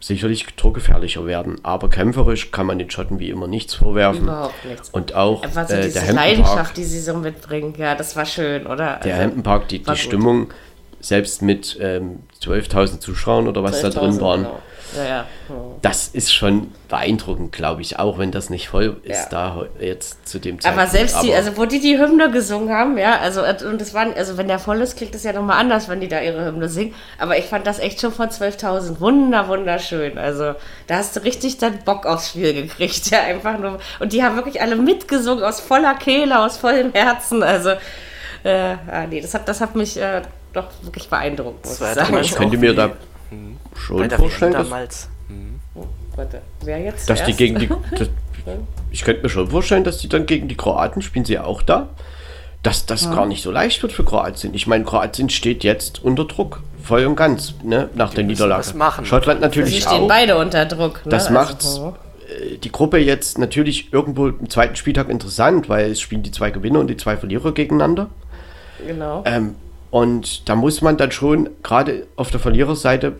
sicherlich 0.00 0.46
torgefährlicher 0.56 1.26
werden. 1.26 1.58
Aber 1.62 1.88
kämpferisch 1.88 2.50
kann 2.50 2.66
man 2.66 2.78
den 2.78 2.90
Schotten 2.90 3.18
wie 3.18 3.30
immer 3.30 3.46
nichts 3.46 3.74
vorwerfen. 3.74 4.24
Überhaupt 4.24 4.64
nichts. 4.64 4.90
Und 4.90 5.14
auch 5.14 5.42
Einfach 5.42 5.68
so 5.68 5.74
äh, 5.74 5.82
diese 5.82 6.00
der 6.00 6.12
Leidenschaft, 6.12 6.76
die 6.76 6.84
sie 6.84 7.00
so 7.00 7.14
mitbringen. 7.14 7.74
Ja, 7.78 7.94
das 7.94 8.16
war 8.16 8.26
schön, 8.26 8.66
oder? 8.66 9.00
der 9.04 9.14
Also, 9.14 9.24
Hampton 9.24 9.42
Park, 9.42 9.68
die, 9.68 9.80
die. 9.82 9.96
Stimmung, 9.96 10.52
selbst 11.00 11.42
mit 11.42 11.76
ähm, 11.80 12.20
12.000 12.40 13.00
Zuschauern 13.00 13.48
oder 13.48 13.62
was 13.62 13.80
da 13.80 13.88
12.000, 13.88 13.92
drin 13.98 14.20
waren, 14.20 14.42
genau. 14.42 14.62
Ja, 14.96 15.04
ja. 15.04 15.26
Hm. 15.48 15.56
das 15.82 16.08
ist 16.08 16.32
schon 16.34 16.72
beeindruckend, 16.88 17.52
glaube 17.52 17.82
ich, 17.82 17.98
auch 17.98 18.18
wenn 18.18 18.30
das 18.30 18.50
nicht 18.50 18.68
voll 18.68 19.00
ist 19.04 19.30
Ja. 19.32 19.56
da 19.56 19.64
jetzt 19.80 20.28
zu 20.28 20.38
dem 20.38 20.60
Zeitpunkt. 20.60 20.82
Aber 20.82 20.90
selbst 20.90 21.22
die, 21.22 21.28
Aber 21.28 21.36
also 21.38 21.56
wo 21.56 21.64
die 21.64 21.80
die 21.80 21.98
Hymne 21.98 22.30
gesungen 22.30 22.70
haben, 22.70 22.98
ja, 22.98 23.18
also 23.18 23.40
äh, 23.42 23.56
und 23.64 23.80
das 23.80 23.94
waren, 23.94 24.12
also 24.14 24.36
wenn 24.36 24.48
der 24.48 24.58
voll 24.58 24.80
ist, 24.80 24.96
klingt 24.96 25.14
es 25.14 25.22
ja 25.24 25.32
nochmal 25.32 25.58
anders, 25.58 25.88
wenn 25.88 26.00
die 26.00 26.08
da 26.08 26.20
ihre 26.20 26.44
Hymne 26.44 26.68
singen. 26.68 26.94
Aber 27.18 27.38
ich 27.38 27.46
fand 27.46 27.66
das 27.66 27.78
echt 27.78 28.00
schon 28.00 28.12
von 28.12 28.28
12.000 28.28 29.00
wunder, 29.00 29.48
wunderschön. 29.48 30.18
Also 30.18 30.54
da 30.86 30.96
hast 30.96 31.16
du 31.16 31.20
richtig 31.24 31.58
dann 31.58 31.78
Bock 31.84 32.06
aufs 32.06 32.30
Spiel 32.30 32.52
gekriegt, 32.54 33.10
ja, 33.10 33.20
einfach 33.20 33.58
nur. 33.58 33.78
Und 34.00 34.12
die 34.12 34.22
haben 34.22 34.36
wirklich 34.36 34.60
alle 34.60 34.76
mitgesungen 34.76 35.42
aus 35.44 35.60
voller 35.60 35.94
Kehle, 35.94 36.38
aus 36.38 36.56
vollem 36.58 36.92
Herzen. 36.92 37.42
Also, 37.42 37.70
äh, 38.44 38.74
ah, 38.90 39.06
nee, 39.08 39.20
das 39.20 39.34
hat, 39.34 39.48
das 39.48 39.60
hat 39.60 39.76
mich 39.76 39.96
äh, 39.96 40.22
doch 40.52 40.66
wirklich 40.82 41.08
beeindruckt, 41.08 41.64
muss 41.64 41.78
Das 41.78 41.80
war 41.80 41.90
ich 41.92 41.96
ja 41.96 42.04
sagen. 42.04 42.24
ich 42.24 42.34
könnte 42.34 42.56
mir 42.58 42.74
da 42.74 42.90
Schon 43.76 44.08
der 44.08 44.18
vorstellen, 44.18 44.52
WM 44.52 44.58
dass, 44.58 44.68
damals. 44.68 45.08
Hm. 45.28 45.60
Warte, 46.16 46.42
wer 46.62 46.78
jetzt? 46.80 47.08
dass 47.08 47.24
die 47.24 47.34
gegen 47.34 47.58
die. 47.58 47.68
Das, 47.98 48.08
ich 48.90 49.04
könnte 49.04 49.22
mir 49.22 49.28
schon 49.28 49.48
vorstellen, 49.50 49.84
dass 49.84 49.98
die 49.98 50.08
dann 50.08 50.26
gegen 50.26 50.48
die 50.48 50.56
Kroaten 50.56 51.00
spielen 51.00 51.24
sie 51.24 51.34
ja 51.34 51.44
auch 51.44 51.62
da. 51.62 51.90
Dass 52.64 52.86
das 52.86 53.10
gar 53.10 53.26
nicht 53.26 53.42
so 53.42 53.50
leicht 53.50 53.82
wird 53.82 53.92
für 53.92 54.04
Kroatien. 54.04 54.54
Ich 54.54 54.66
meine, 54.66 54.84
Kroatien 54.84 55.30
steht 55.30 55.64
jetzt 55.64 56.02
unter 56.04 56.24
Druck, 56.24 56.62
voll 56.82 57.06
und 57.06 57.16
ganz, 57.16 57.54
ne, 57.62 57.88
nach 57.94 58.14
der 58.14 58.24
müssen 58.24 58.44
Niederlage. 58.44 59.04
Schottland 59.04 59.40
Sie 59.40 59.46
natürlich 59.46 59.82
stehen 59.82 60.02
auch. 60.02 60.08
beide 60.08 60.36
unter 60.36 60.64
Druck. 60.66 61.04
Ne? 61.04 61.10
Das 61.10 61.26
Also, 61.26 61.34
macht's 61.34 61.78
hm. 61.78 61.92
äh, 62.52 62.58
die 62.58 62.70
Gruppe 62.70 62.98
jetzt 62.98 63.38
natürlich 63.38 63.92
irgendwo 63.92 64.28
im 64.28 64.48
zweiten 64.50 64.76
Spieltag 64.76 65.08
interessant, 65.08 65.68
weil 65.68 65.90
es 65.90 66.00
spielen 66.00 66.22
die 66.22 66.30
zwei 66.30 66.50
Gewinner 66.50 66.80
und 66.80 66.88
die 66.88 66.96
zwei 66.96 67.16
Verlierer 67.16 67.52
gegeneinander. 67.52 68.08
Genau. 68.86 69.22
Ähm, 69.24 69.56
und 69.92 70.48
da 70.48 70.54
muss 70.54 70.80
man 70.80 70.96
dann 70.96 71.12
schon, 71.12 71.50
gerade 71.62 72.06
auf 72.16 72.30
der 72.30 72.40
Verliererseite, 72.40 73.16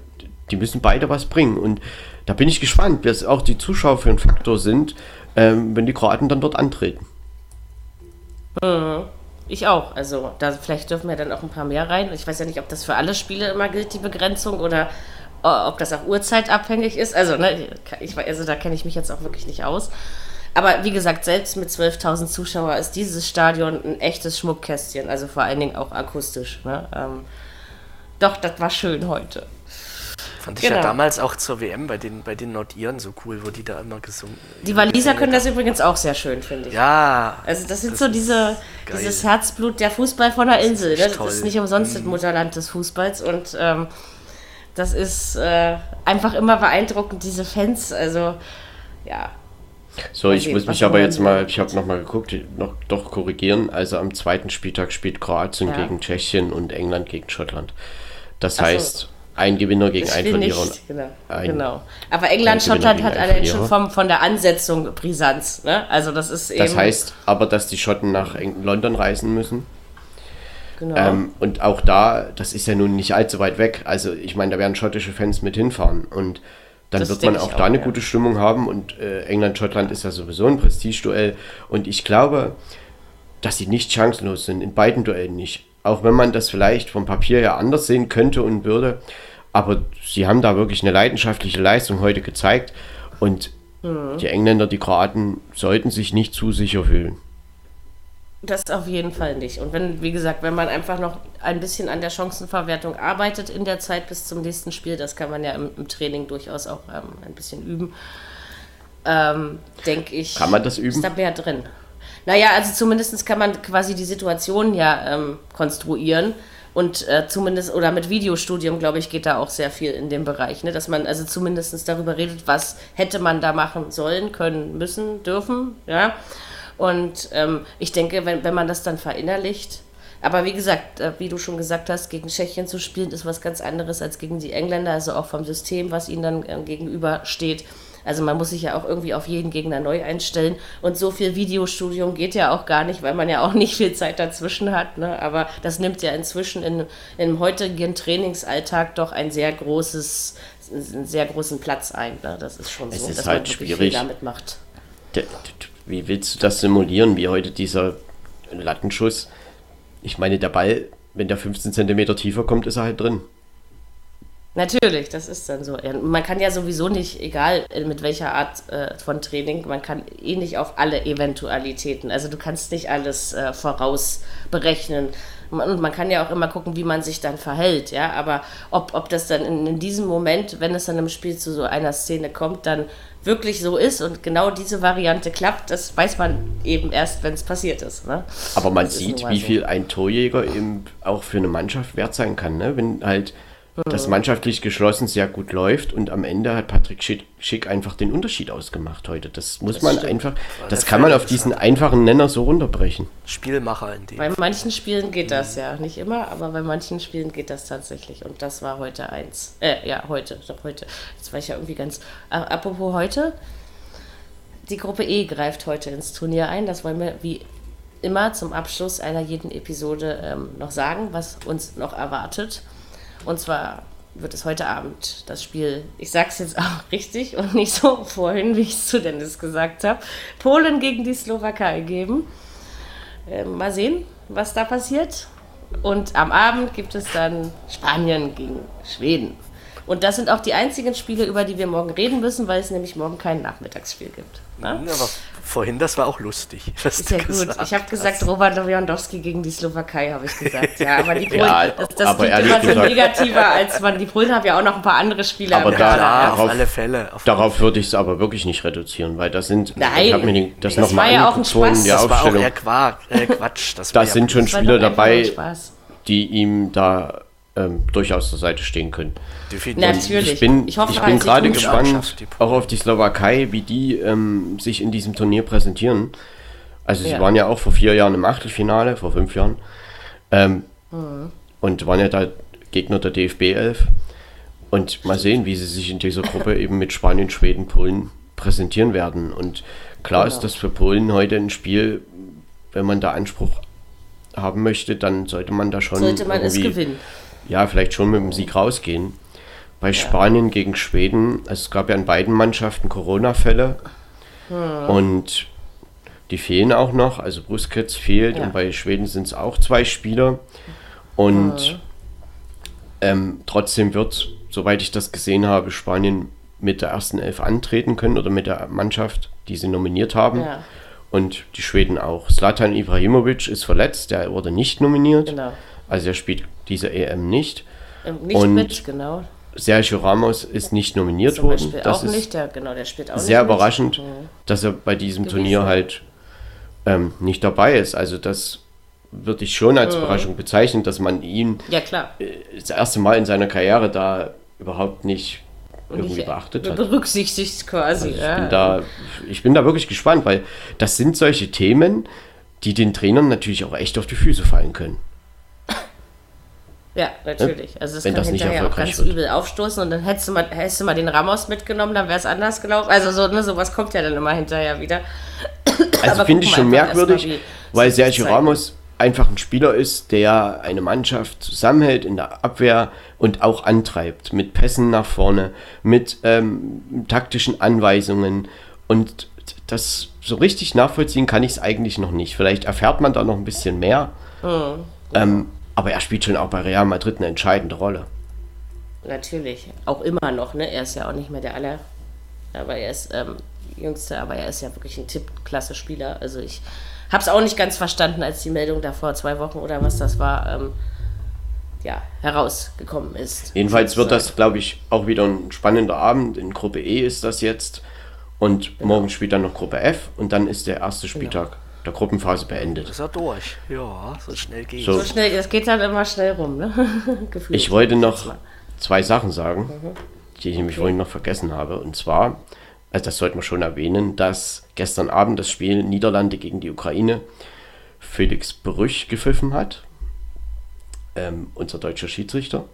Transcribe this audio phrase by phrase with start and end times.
[0.51, 1.59] die müssen beide was bringen.
[1.59, 1.83] Und
[2.25, 4.95] da bin ich gespannt, was auch die Zuschauer für ein Faktor sind,
[5.37, 7.05] ähm, wenn die Kroaten dann dort antreten.
[9.49, 9.95] Ich auch.
[9.95, 12.11] Also da vielleicht dürfen wir dann auch ein paar mehr rein.
[12.15, 14.89] Ich weiß ja nicht, ob das für alle Spiele immer gilt, die Begrenzung, oder
[15.45, 17.15] äh, ob das auch uhrzeitabhängig ist.
[17.15, 17.69] Also, ne,
[18.01, 19.91] ich, also da kenne ich mich jetzt auch wirklich nicht aus.
[20.55, 25.09] Aber wie gesagt, selbst mit 12.000 Zuschauern ist dieses Stadion ein echtes Schmuckkästchen.
[25.09, 26.61] Also vor allen Dingen auch akustisch.
[26.65, 26.87] Ne?
[26.95, 27.25] Ähm,
[28.19, 29.47] doch, das war schön heute.
[30.41, 30.77] Fand ich Genau.
[30.77, 33.81] ja damals auch zur WM bei den, bei den Nordiren so cool, wo die da
[33.81, 36.75] immer gesungen Die Waliser können das übrigens auch sehr schön, finde ich.
[36.75, 37.39] Ja.
[37.47, 38.57] Also das sind Das so ist diese,
[38.93, 40.91] dieses Herzblut der Fußball von der Insel.
[40.91, 40.95] Ne?
[40.97, 41.29] echt Das toll.
[41.29, 43.87] ist nicht umsonst das Mutterland des Fußballs und ähm,
[44.75, 47.93] das ist äh, einfach immer beeindruckend, diese Fans.
[47.93, 48.35] Also
[49.05, 49.31] ja,
[50.13, 53.69] So, ich muss mich aber jetzt mal, ich habe nochmal geguckt, noch doch korrigieren.
[53.71, 55.77] Also am zweiten Spieltag spielt Kroatien Ja.
[55.77, 57.75] gegen Tschechien und England gegen Schottland.
[58.41, 58.73] Das Ach so.
[58.73, 60.65] heißt, ein Gewinner gegen ein Verlierer.
[60.65, 61.09] nicht, genau.
[61.29, 61.83] ein- genau.
[62.11, 65.65] Aber England, Schottland hat allein schon vom, von der Ansetzung Brisanz.
[65.65, 65.89] Ne?
[65.91, 66.59] Also das ist eben.
[66.61, 69.67] Das heißt aber, dass die Schotten nach London reisen müssen.
[70.79, 70.97] genau.
[70.97, 73.83] Ähm, und auch da, das ist ja nun nicht allzu weit weg.
[73.85, 76.05] Also ich meine, da werden schottische Fans mit hinfahren.
[76.07, 76.41] Und
[76.93, 77.85] dann Das wird man auch da eine ja.
[77.85, 78.69] gute Stimmung haben.
[78.69, 81.37] Und äh, England-Schottland ist ja sowieso ein Prestigeduell.
[81.69, 82.55] Und ich glaube,
[83.41, 85.65] dass sie nicht chancenlos sind, in beiden Duellen nicht.
[85.83, 89.03] Auch wenn man das vielleicht vom Papier her anders sehen könnte und würde.
[89.53, 92.73] Aber sie haben da wirklich eine leidenschaftliche Leistung heute gezeigt.
[93.19, 93.51] Und
[93.83, 94.19] Mhm.
[94.19, 97.17] die Engländer, die Kroaten sollten sich nicht zu sicher fühlen.
[98.45, 99.61] Das auf jeden Fall nicht.
[99.61, 103.65] Und wenn, wie gesagt, wenn man einfach noch ein bisschen an der Chancenverwertung arbeitet in
[103.65, 106.81] der Zeit bis zum nächsten Spiel, das kann man ja im, im Training durchaus auch
[106.93, 107.95] ähm, ein bisschen üben,
[109.05, 110.35] ähm, denke ich.
[110.35, 110.89] Kann man das üben?
[110.89, 111.63] Ist da mehr drin.
[112.27, 116.35] Naja, also zumindest kann man quasi die Situation ja ähm, konstruieren.
[116.75, 120.25] Und äh, zumindest, oder mit Videostudium, glaube ich, geht da auch sehr viel in dem
[120.25, 120.73] Bereich, ne?
[120.73, 125.77] dass man also zumindest darüber redet, was hätte man da machen sollen, können, müssen, dürfen,
[125.87, 126.15] ja.
[126.83, 129.83] Und ähm, ich denke, wenn, wenn man das dann verinnerlicht,
[130.21, 133.41] aber wie gesagt, äh, wie du schon gesagt hast, gegen Tschechien zu spielen, ist was
[133.41, 137.21] ganz anderes als gegen die Engländer, also auch vom System, was ihnen dann äh, gegenüber
[137.23, 137.65] steht.
[138.05, 140.57] Also man muss sich ja auch irgendwie auf jeden Gegner neu einstellen.
[140.81, 143.93] Und so viel Videostudium geht ja auch gar nicht, weil man ja auch nicht viel
[143.93, 144.99] Zeit dazwischen hat.
[144.99, 145.23] Ne?
[145.23, 150.35] Aber das nimmt ja inzwischen in, im heutigen Trainingsalltag doch ein sehr großes,
[150.73, 152.19] einen sehr großen Platz ein.
[152.25, 152.37] Ne?
[152.41, 153.93] Das ist schon Es so, ist dass halt man wirklich schwierig.
[153.93, 154.57] viel damit macht.
[155.87, 157.97] Wie willst du das simulieren, wie heute dieser
[158.53, 159.29] Lattenschuss?
[160.03, 163.21] Ich meine, der Ball, wenn der 15 Zentimeter tiefer kommt, ist er halt drin.
[164.55, 165.79] Natürlich, das ist dann so.
[166.03, 170.03] Man kann ja sowieso nicht, egal äh, mit welcher Art äh, von Training, man kann
[170.23, 172.11] eh nicht auf alle Eventualitäten.
[172.11, 175.09] Also du kannst nicht alles äh, vorausberechnen.
[175.51, 178.13] Und man kann ja auch immer gucken, wie man sich dann verhält, ja.
[178.13, 181.53] Aber ob, ob das dann in, in diesem Moment, wenn es dann im Spiel zu
[181.53, 182.87] so einer Szene kommt, dann
[183.25, 187.43] wirklich so ist und genau diese Variante klappt, das weiß man eben erst, wenn es
[187.43, 188.07] passiert ist.
[188.07, 188.25] Ne?
[188.55, 189.47] Aber man Das sieht, wie so.
[189.47, 192.59] viel ein Torjäger eben auch für eine Mannschaft wert sein kann.
[192.59, 192.77] Ne?
[192.77, 193.35] Wenn halt.
[193.87, 198.13] Das mannschaftlich geschlossen sehr gut läuft und am Ende hat Patrick Schick, Schick einfach den
[198.13, 199.31] Unterschied ausgemacht heute.
[199.31, 200.11] Das muss man stimmt.
[200.11, 200.35] einfach,
[200.69, 203.09] das kann man auf diesen einfachen Nenner so runterbrechen.
[203.25, 204.19] Spielmacher in dem.
[204.19, 208.27] Bei manchen Spielen geht das ja, nicht immer, aber bei manchen Spielen geht das tatsächlich.
[208.27, 209.57] Und das war heute eins.
[209.61, 210.87] Äh, ja, heute, doch heute.
[211.17, 212.01] Jetzt war ich ja irgendwie ganz.
[212.29, 213.33] Ah, apropos heute,
[214.69, 216.67] die Gruppe E greift heute ins Turnier ein.
[216.67, 217.41] Das wollen wir wie
[218.03, 222.63] immer zum Abschluss einer jeden Episode ähm, noch sagen, was uns noch erwartet.
[223.25, 223.83] Und zwar
[224.15, 228.57] wird es heute Abend das Spiel, ich sag's jetzt auch richtig und nicht so vorhin,
[228.57, 230.01] wie ich es zu Dennis gesagt habe,
[230.39, 232.27] Polen gegen die Slowakei geben.
[233.31, 235.27] Äh, mal sehen, was da passiert.
[235.83, 239.37] Und am Abend gibt es dann Spanien gegen Schweden.
[239.87, 242.71] Und das sind auch die einzigen Spiele, über die wir morgen reden müssen, weil es
[242.71, 244.41] nämlich morgen kein Nachmittagsspiel gibt.
[244.59, 244.81] Ne?
[244.87, 245.09] Aber
[245.43, 246.63] vorhin, das war auch lustig.
[246.85, 247.49] was Ist du ja gut.
[247.63, 250.69] Ich habe gesagt, Robert Lewandowski gegen die Slowakei, habe ich gesagt.
[250.79, 253.99] Ja, aber die Polen, Ja, das, das aber klingt immer so gesagt- negativer, als man.
[253.99, 255.57] Die Polen haben ja auch noch ein paar andere Spieler.
[255.59, 255.79] Aber da-.
[255.79, 257.13] Ja, Darauf- auf alle Fälle.
[257.13, 260.25] Auf Darauf würde ich es aber wirklich nicht reduzieren, weil das sind, Nein, ich habe
[260.25, 261.85] mir den, das, das nochmal war ja auch ein Spaß.
[261.85, 263.75] das war auch Quark, äh, Quatsch.
[263.77, 265.31] Das, war Da ja sind schon Das Spieler dabei,
[266.07, 267.23] die ihm da
[267.57, 269.13] ähm, durchaus zur Seite stehen können.
[269.77, 270.33] Natürlich.
[270.35, 274.59] Ich bin, Ich ich bin sie gerade gespannt, auch auf die Slowakei, wie die ähm,
[274.59, 276.11] sich in diesem Turnier präsentieren.
[276.85, 277.21] Also sie Ja.
[277.21, 279.57] waren ja auch vor vier Jahren im Achtelfinale, vor fünf Jahren.
[280.31, 281.31] Ähm, Mhm.
[281.61, 282.27] Und waren ja da
[282.71, 283.87] Gegner der DFB 11.
[284.71, 288.93] Und mal sehen, wie sie sich in dieser Gruppe eben mit Spanien, Schweden, Polen präsentieren
[288.95, 289.33] werden.
[289.33, 289.63] Und
[290.03, 290.43] klar ist Genau.
[290.43, 292.03] das für Polen heute ein Spiel,
[292.73, 293.61] wenn man da Anspruch
[294.37, 296.97] haben möchte, dann sollte man da schon Sollte man es gewinnen.
[297.49, 299.15] Ja, vielleicht schon mit dem Sieg rausgehen.
[299.81, 303.77] Bei Spanien gegen Schweden, also es gab ja in beiden Mannschaften Corona-Fälle
[304.49, 304.89] Hm.
[304.91, 305.47] und
[306.31, 307.19] die fehlen auch noch.
[307.19, 308.45] Also Busquets fehlt Ja.
[308.45, 310.39] und bei Schweden sind es auch zwei Spieler.
[311.17, 311.81] Und Hm.
[313.01, 316.29] ähm, trotzdem wird, soweit ich das gesehen habe, Spanien
[316.61, 320.41] mit der ersten Elf antreten können oder mit der Mannschaft, die sie nominiert haben.
[320.43, 320.63] Ja.
[321.11, 322.31] Und die Schweden auch.
[322.31, 325.29] Slatan Ibrahimovic ist verletzt, der wurde nicht nominiert.
[325.31, 325.53] Genau.
[325.93, 327.65] Also er spielt diese EM nicht.
[328.07, 329.25] Ähm, Nicht Und mit, genau.
[329.55, 331.57] Sergio Ramos ist nicht nominiert Zum worden.
[331.59, 332.33] Beispiel Das auch ist nicht.
[332.35, 333.55] Der, genau, der spielt auch sehr nicht mit.
[333.57, 334.03] überraschend, Mhm.
[334.47, 335.37] dass er bei diesem Gewesen.
[335.37, 336.03] Turnier halt
[336.87, 337.95] ähm, nicht dabei ist.
[337.95, 338.61] Also das
[339.11, 339.79] würde ich schon Mhm.
[339.79, 341.81] als Überraschung bezeichnen, dass man ihn Ja,
[342.19, 342.27] äh,
[342.59, 345.41] das erste Mal in seiner Karriere da überhaupt nicht
[345.91, 346.77] irgendwie Nicht beachtet hat.
[346.77, 348.09] Berücksichtigt quasi.
[348.09, 348.37] Also ich, ja.
[348.37, 348.83] bin da,
[349.29, 350.43] ich bin da wirklich gespannt, weil
[350.79, 352.09] das sind solche Themen,
[352.65, 354.97] die den Trainern natürlich auch echt auf die Füße fallen können.
[356.95, 357.81] Ja, natürlich.
[357.81, 359.09] Also das Wenn kann das nicht hinterher auch ganz wird.
[359.09, 362.19] übel aufstoßen und dann hättest du mal, hättest du mal den Ramos mitgenommen, dann wäre
[362.19, 362.91] es anders gelaufen.
[362.91, 365.01] Also so, ne, sowas kommt ja dann immer hinterher wieder.
[366.03, 367.41] Also finde ich schon merkwürdig, wie
[367.73, 368.27] weil Sergio.
[368.27, 374.33] Ramos einfach ein Spieler ist, der eine Mannschaft zusammenhält in der Abwehr und auch antreibt
[374.35, 375.51] mit Pässen nach vorne,
[375.83, 378.49] mit ähm, taktischen Anweisungen
[378.87, 379.29] und
[379.67, 382.37] das so richtig nachvollziehen kann ich es eigentlich noch nicht.
[382.37, 384.11] Vielleicht erfährt man da noch ein bisschen mehr,
[384.43, 384.85] Hm.
[385.15, 388.07] ähm, aber er spielt schon auch bei Real Madrid eine entscheidende Rolle.
[389.05, 389.69] Natürlich.
[389.85, 390.71] Auch immer noch, ne?
[390.71, 391.79] Er ist ja auch nicht mehr der aller.
[392.53, 393.37] Aber er ist ähm,
[393.77, 396.19] jüngste, aber er ist ja wirklich ein Tippklasse-Spieler.
[396.21, 396.61] Also ich
[397.11, 399.99] habe es auch nicht ganz verstanden, als die Meldung da vor zwei Wochen oder was
[399.99, 400.73] das war, ähm,
[401.83, 403.53] ja, herausgekommen ist.
[403.55, 406.39] Jedenfalls wird das, glaube ich, auch wieder ein spannender Abend.
[406.39, 407.83] In Gruppe E ist das jetzt.
[408.39, 408.95] Und Genau.
[408.95, 412.89] morgen spielt dann noch Gruppe F und dann ist der erste Spieltag der Gruppenphase beendet.
[412.89, 413.57] Ist er durch?
[413.69, 414.87] Ja, so schnell geht's.
[414.87, 414.95] So.
[414.95, 416.73] So schnell, es geht halt immer schnell rum, ne?
[417.51, 418.35] Ich wollte noch
[418.79, 419.91] zwei Sachen sagen, Mhm.
[420.43, 421.79] die ich nämlich vorhin noch vergessen habe.
[421.81, 422.41] Und zwar,
[422.91, 427.21] also das sollte man schon erwähnen, dass gestern Abend das Spiel Niederlande gegen die Ukraine
[428.01, 429.83] Felix Brüch gepfiffen hat.
[431.15, 432.65] Ähm, unser deutscher Schiedsrichter.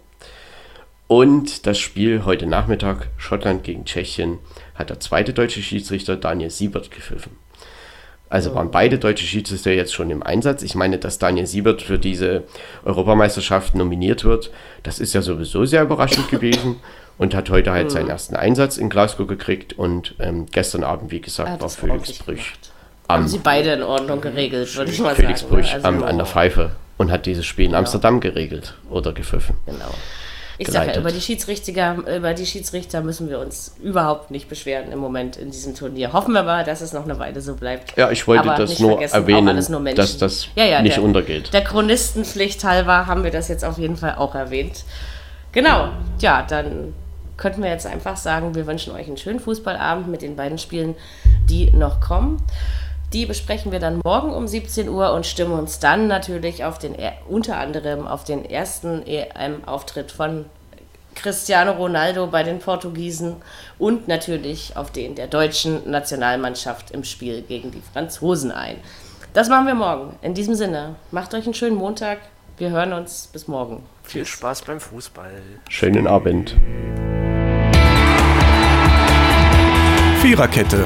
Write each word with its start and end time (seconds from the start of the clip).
Und 1.07 1.65
das 1.65 1.79
Spiel 1.79 2.23
heute 2.25 2.45
Nachmittag, 2.45 3.07
Schottland 3.17 3.63
gegen 3.63 3.83
Tschechien, 3.85 4.37
hat 4.75 4.89
der 4.91 4.99
zweite 4.99 5.33
deutsche 5.33 5.61
Schiedsrichter 5.63 6.15
Daniel 6.15 6.51
Siebert 6.51 6.91
gepfiffen. 6.91 7.35
Also 8.29 8.53
waren 8.53 8.69
beide 8.69 8.99
deutsche 8.99 9.25
Schiedsrichter 9.25 9.71
jetzt 9.71 9.93
schon 9.93 10.11
im 10.11 10.21
Einsatz. 10.21 10.61
Ich 10.61 10.75
meine, 10.75 10.99
dass 10.99 11.17
Daniel 11.17 11.47
Siebert 11.47 11.81
für 11.81 11.97
diese 11.97 12.43
Europameisterschaft 12.85 13.73
nominiert 13.73 14.23
wird, 14.23 14.51
das 14.83 14.99
ist 14.99 15.13
ja 15.13 15.21
sowieso 15.21 15.65
sehr 15.65 15.81
überraschend 15.81 16.29
gewesen 16.29 16.75
und 17.17 17.33
hat 17.33 17.49
heute 17.49 17.71
halt 17.71 17.89
seinen 17.91 18.09
ersten 18.09 18.35
Einsatz 18.35 18.77
in 18.77 18.89
Glasgow 18.89 19.27
gekriegt 19.27 19.73
und 19.73 20.15
ähm, 20.19 20.45
gestern 20.51 20.83
Abend, 20.83 21.11
wie 21.11 21.21
gesagt, 21.21 21.49
hat 21.49 21.61
war 21.61 21.69
Felix 21.69 22.13
Brüch 22.13 22.53
am 23.07 23.21
Haben 23.21 23.27
sie 23.27 23.39
beide 23.39 23.73
in 23.73 23.81
Ordnung 23.81 24.21
geregelt, 24.21 24.75
würde 24.77 24.91
ich 24.91 24.99
mal 24.99 25.15
Felix 25.15 25.41
sagen. 25.41 25.55
ne? 25.55 25.61
Brüch 25.61 25.73
Also, 25.73 25.87
am, 25.87 26.03
an 26.03 26.17
der 26.17 26.27
Pfeife 26.27 26.71
und 26.97 27.11
hat 27.11 27.25
dieses 27.25 27.45
Spiel 27.45 27.65
in 27.65 27.75
Amsterdam 27.75 28.19
geregelt 28.19 28.75
oder 28.89 29.11
gepfiffen. 29.11 29.55
Genau. 29.65 29.93
Ich 30.61 30.67
sage 30.67 30.91
ja, 30.91 30.99
über 30.99 31.09
die, 31.11 31.21
Schiedsrichter, 31.21 31.95
über 32.17 32.33
die 32.33 32.45
Schiedsrichter 32.45 33.01
müssen 33.01 33.29
wir 33.29 33.39
uns 33.39 33.75
überhaupt 33.81 34.29
nicht 34.29 34.49
beschweren 34.49 34.91
im 34.91 34.99
Moment 34.99 35.37
in 35.37 35.51
diesem 35.51 35.73
Turnier. 35.73 36.11
Hoffen 36.11 36.33
wir 36.33 36.43
mal, 36.43 36.65
dass 36.65 36.81
es 36.81 36.91
noch 36.91 37.05
eine 37.05 37.17
Weile 37.17 37.39
so 37.39 37.55
bleibt. 37.55 37.95
Ja, 37.97 38.11
ich 38.11 38.27
wollte 38.27 38.49
Aber 38.49 38.57
das 38.57 38.77
nur 38.77 39.01
erwähnen, 39.01 39.65
nur 39.69 39.83
dass 39.93 40.17
das 40.17 40.49
Ja, 40.55 40.65
ja, 40.65 40.81
nicht 40.81 40.97
der- 40.97 41.03
untergeht. 41.03 41.53
Der 41.53 41.63
Chronistenpflicht 41.63 42.61
halber 42.65 43.07
haben 43.07 43.23
wir 43.23 43.31
das 43.31 43.47
jetzt 43.47 43.63
auf 43.63 43.77
jeden 43.77 43.95
Fall 43.95 44.15
auch 44.15 44.35
erwähnt. 44.35 44.83
Genau, 45.53 45.89
ja, 46.19 46.45
dann 46.47 46.93
könnten 47.37 47.63
wir 47.63 47.69
jetzt 47.69 47.87
einfach 47.87 48.17
sagen, 48.17 48.53
wir 48.53 48.67
wünschen 48.67 48.93
euch 48.93 49.07
einen 49.07 49.15
schönen 49.17 49.39
Fußballabend 49.39 50.09
mit 50.09 50.21
den 50.21 50.35
beiden 50.35 50.57
Spielen, 50.57 50.95
die 51.49 51.71
noch 51.71 52.01
kommen. 52.01 52.43
Die 53.13 53.25
besprechen 53.25 53.71
wir 53.71 53.79
dann 53.79 54.01
morgen 54.03 54.31
um 54.31 54.47
17 54.47 54.87
Uhr 54.87 55.13
und 55.13 55.25
stimmen 55.25 55.53
uns 55.57 55.79
dann 55.79 56.07
natürlich 56.07 56.63
auf 56.63 56.77
den, 56.77 56.93
er- 56.93 57.13
unter 57.27 57.57
anderem 57.57 58.07
auf 58.07 58.23
den 58.23 58.45
ersten 58.45 59.01
EM-Auftritt 59.05 60.11
von 60.11 60.45
Cristiano 61.15 61.71
Ronaldo 61.71 62.27
bei 62.27 62.43
den 62.43 62.59
Portugiesen 62.59 63.37
und 63.79 64.07
natürlich 64.07 64.77
auf 64.77 64.91
den 64.91 65.15
der 65.15 65.25
deutschen 65.27 65.89
Nationalmannschaft 65.89 66.91
im 66.91 67.03
Spiel 67.03 67.41
gegen 67.41 67.71
die 67.71 67.81
Franzosen 67.93 68.51
ein. 68.51 68.75
Das 69.33 69.49
machen 69.49 69.65
wir 69.65 69.75
morgen. 69.75 70.15
In 70.21 70.35
diesem 70.35 70.53
Sinne, 70.53 70.95
macht 71.11 71.33
euch 71.33 71.45
einen 71.45 71.53
schönen 71.55 71.75
Montag. 71.75 72.19
Wir 72.57 72.69
hören 72.69 72.93
uns 72.93 73.27
bis 73.33 73.47
morgen. 73.47 73.83
Viel 74.03 74.25
Spaß 74.25 74.61
beim 74.63 74.79
Fußball. 74.79 75.31
Schönen 75.67 76.05
Abend. 76.07 76.55
Viererkette, 80.21 80.85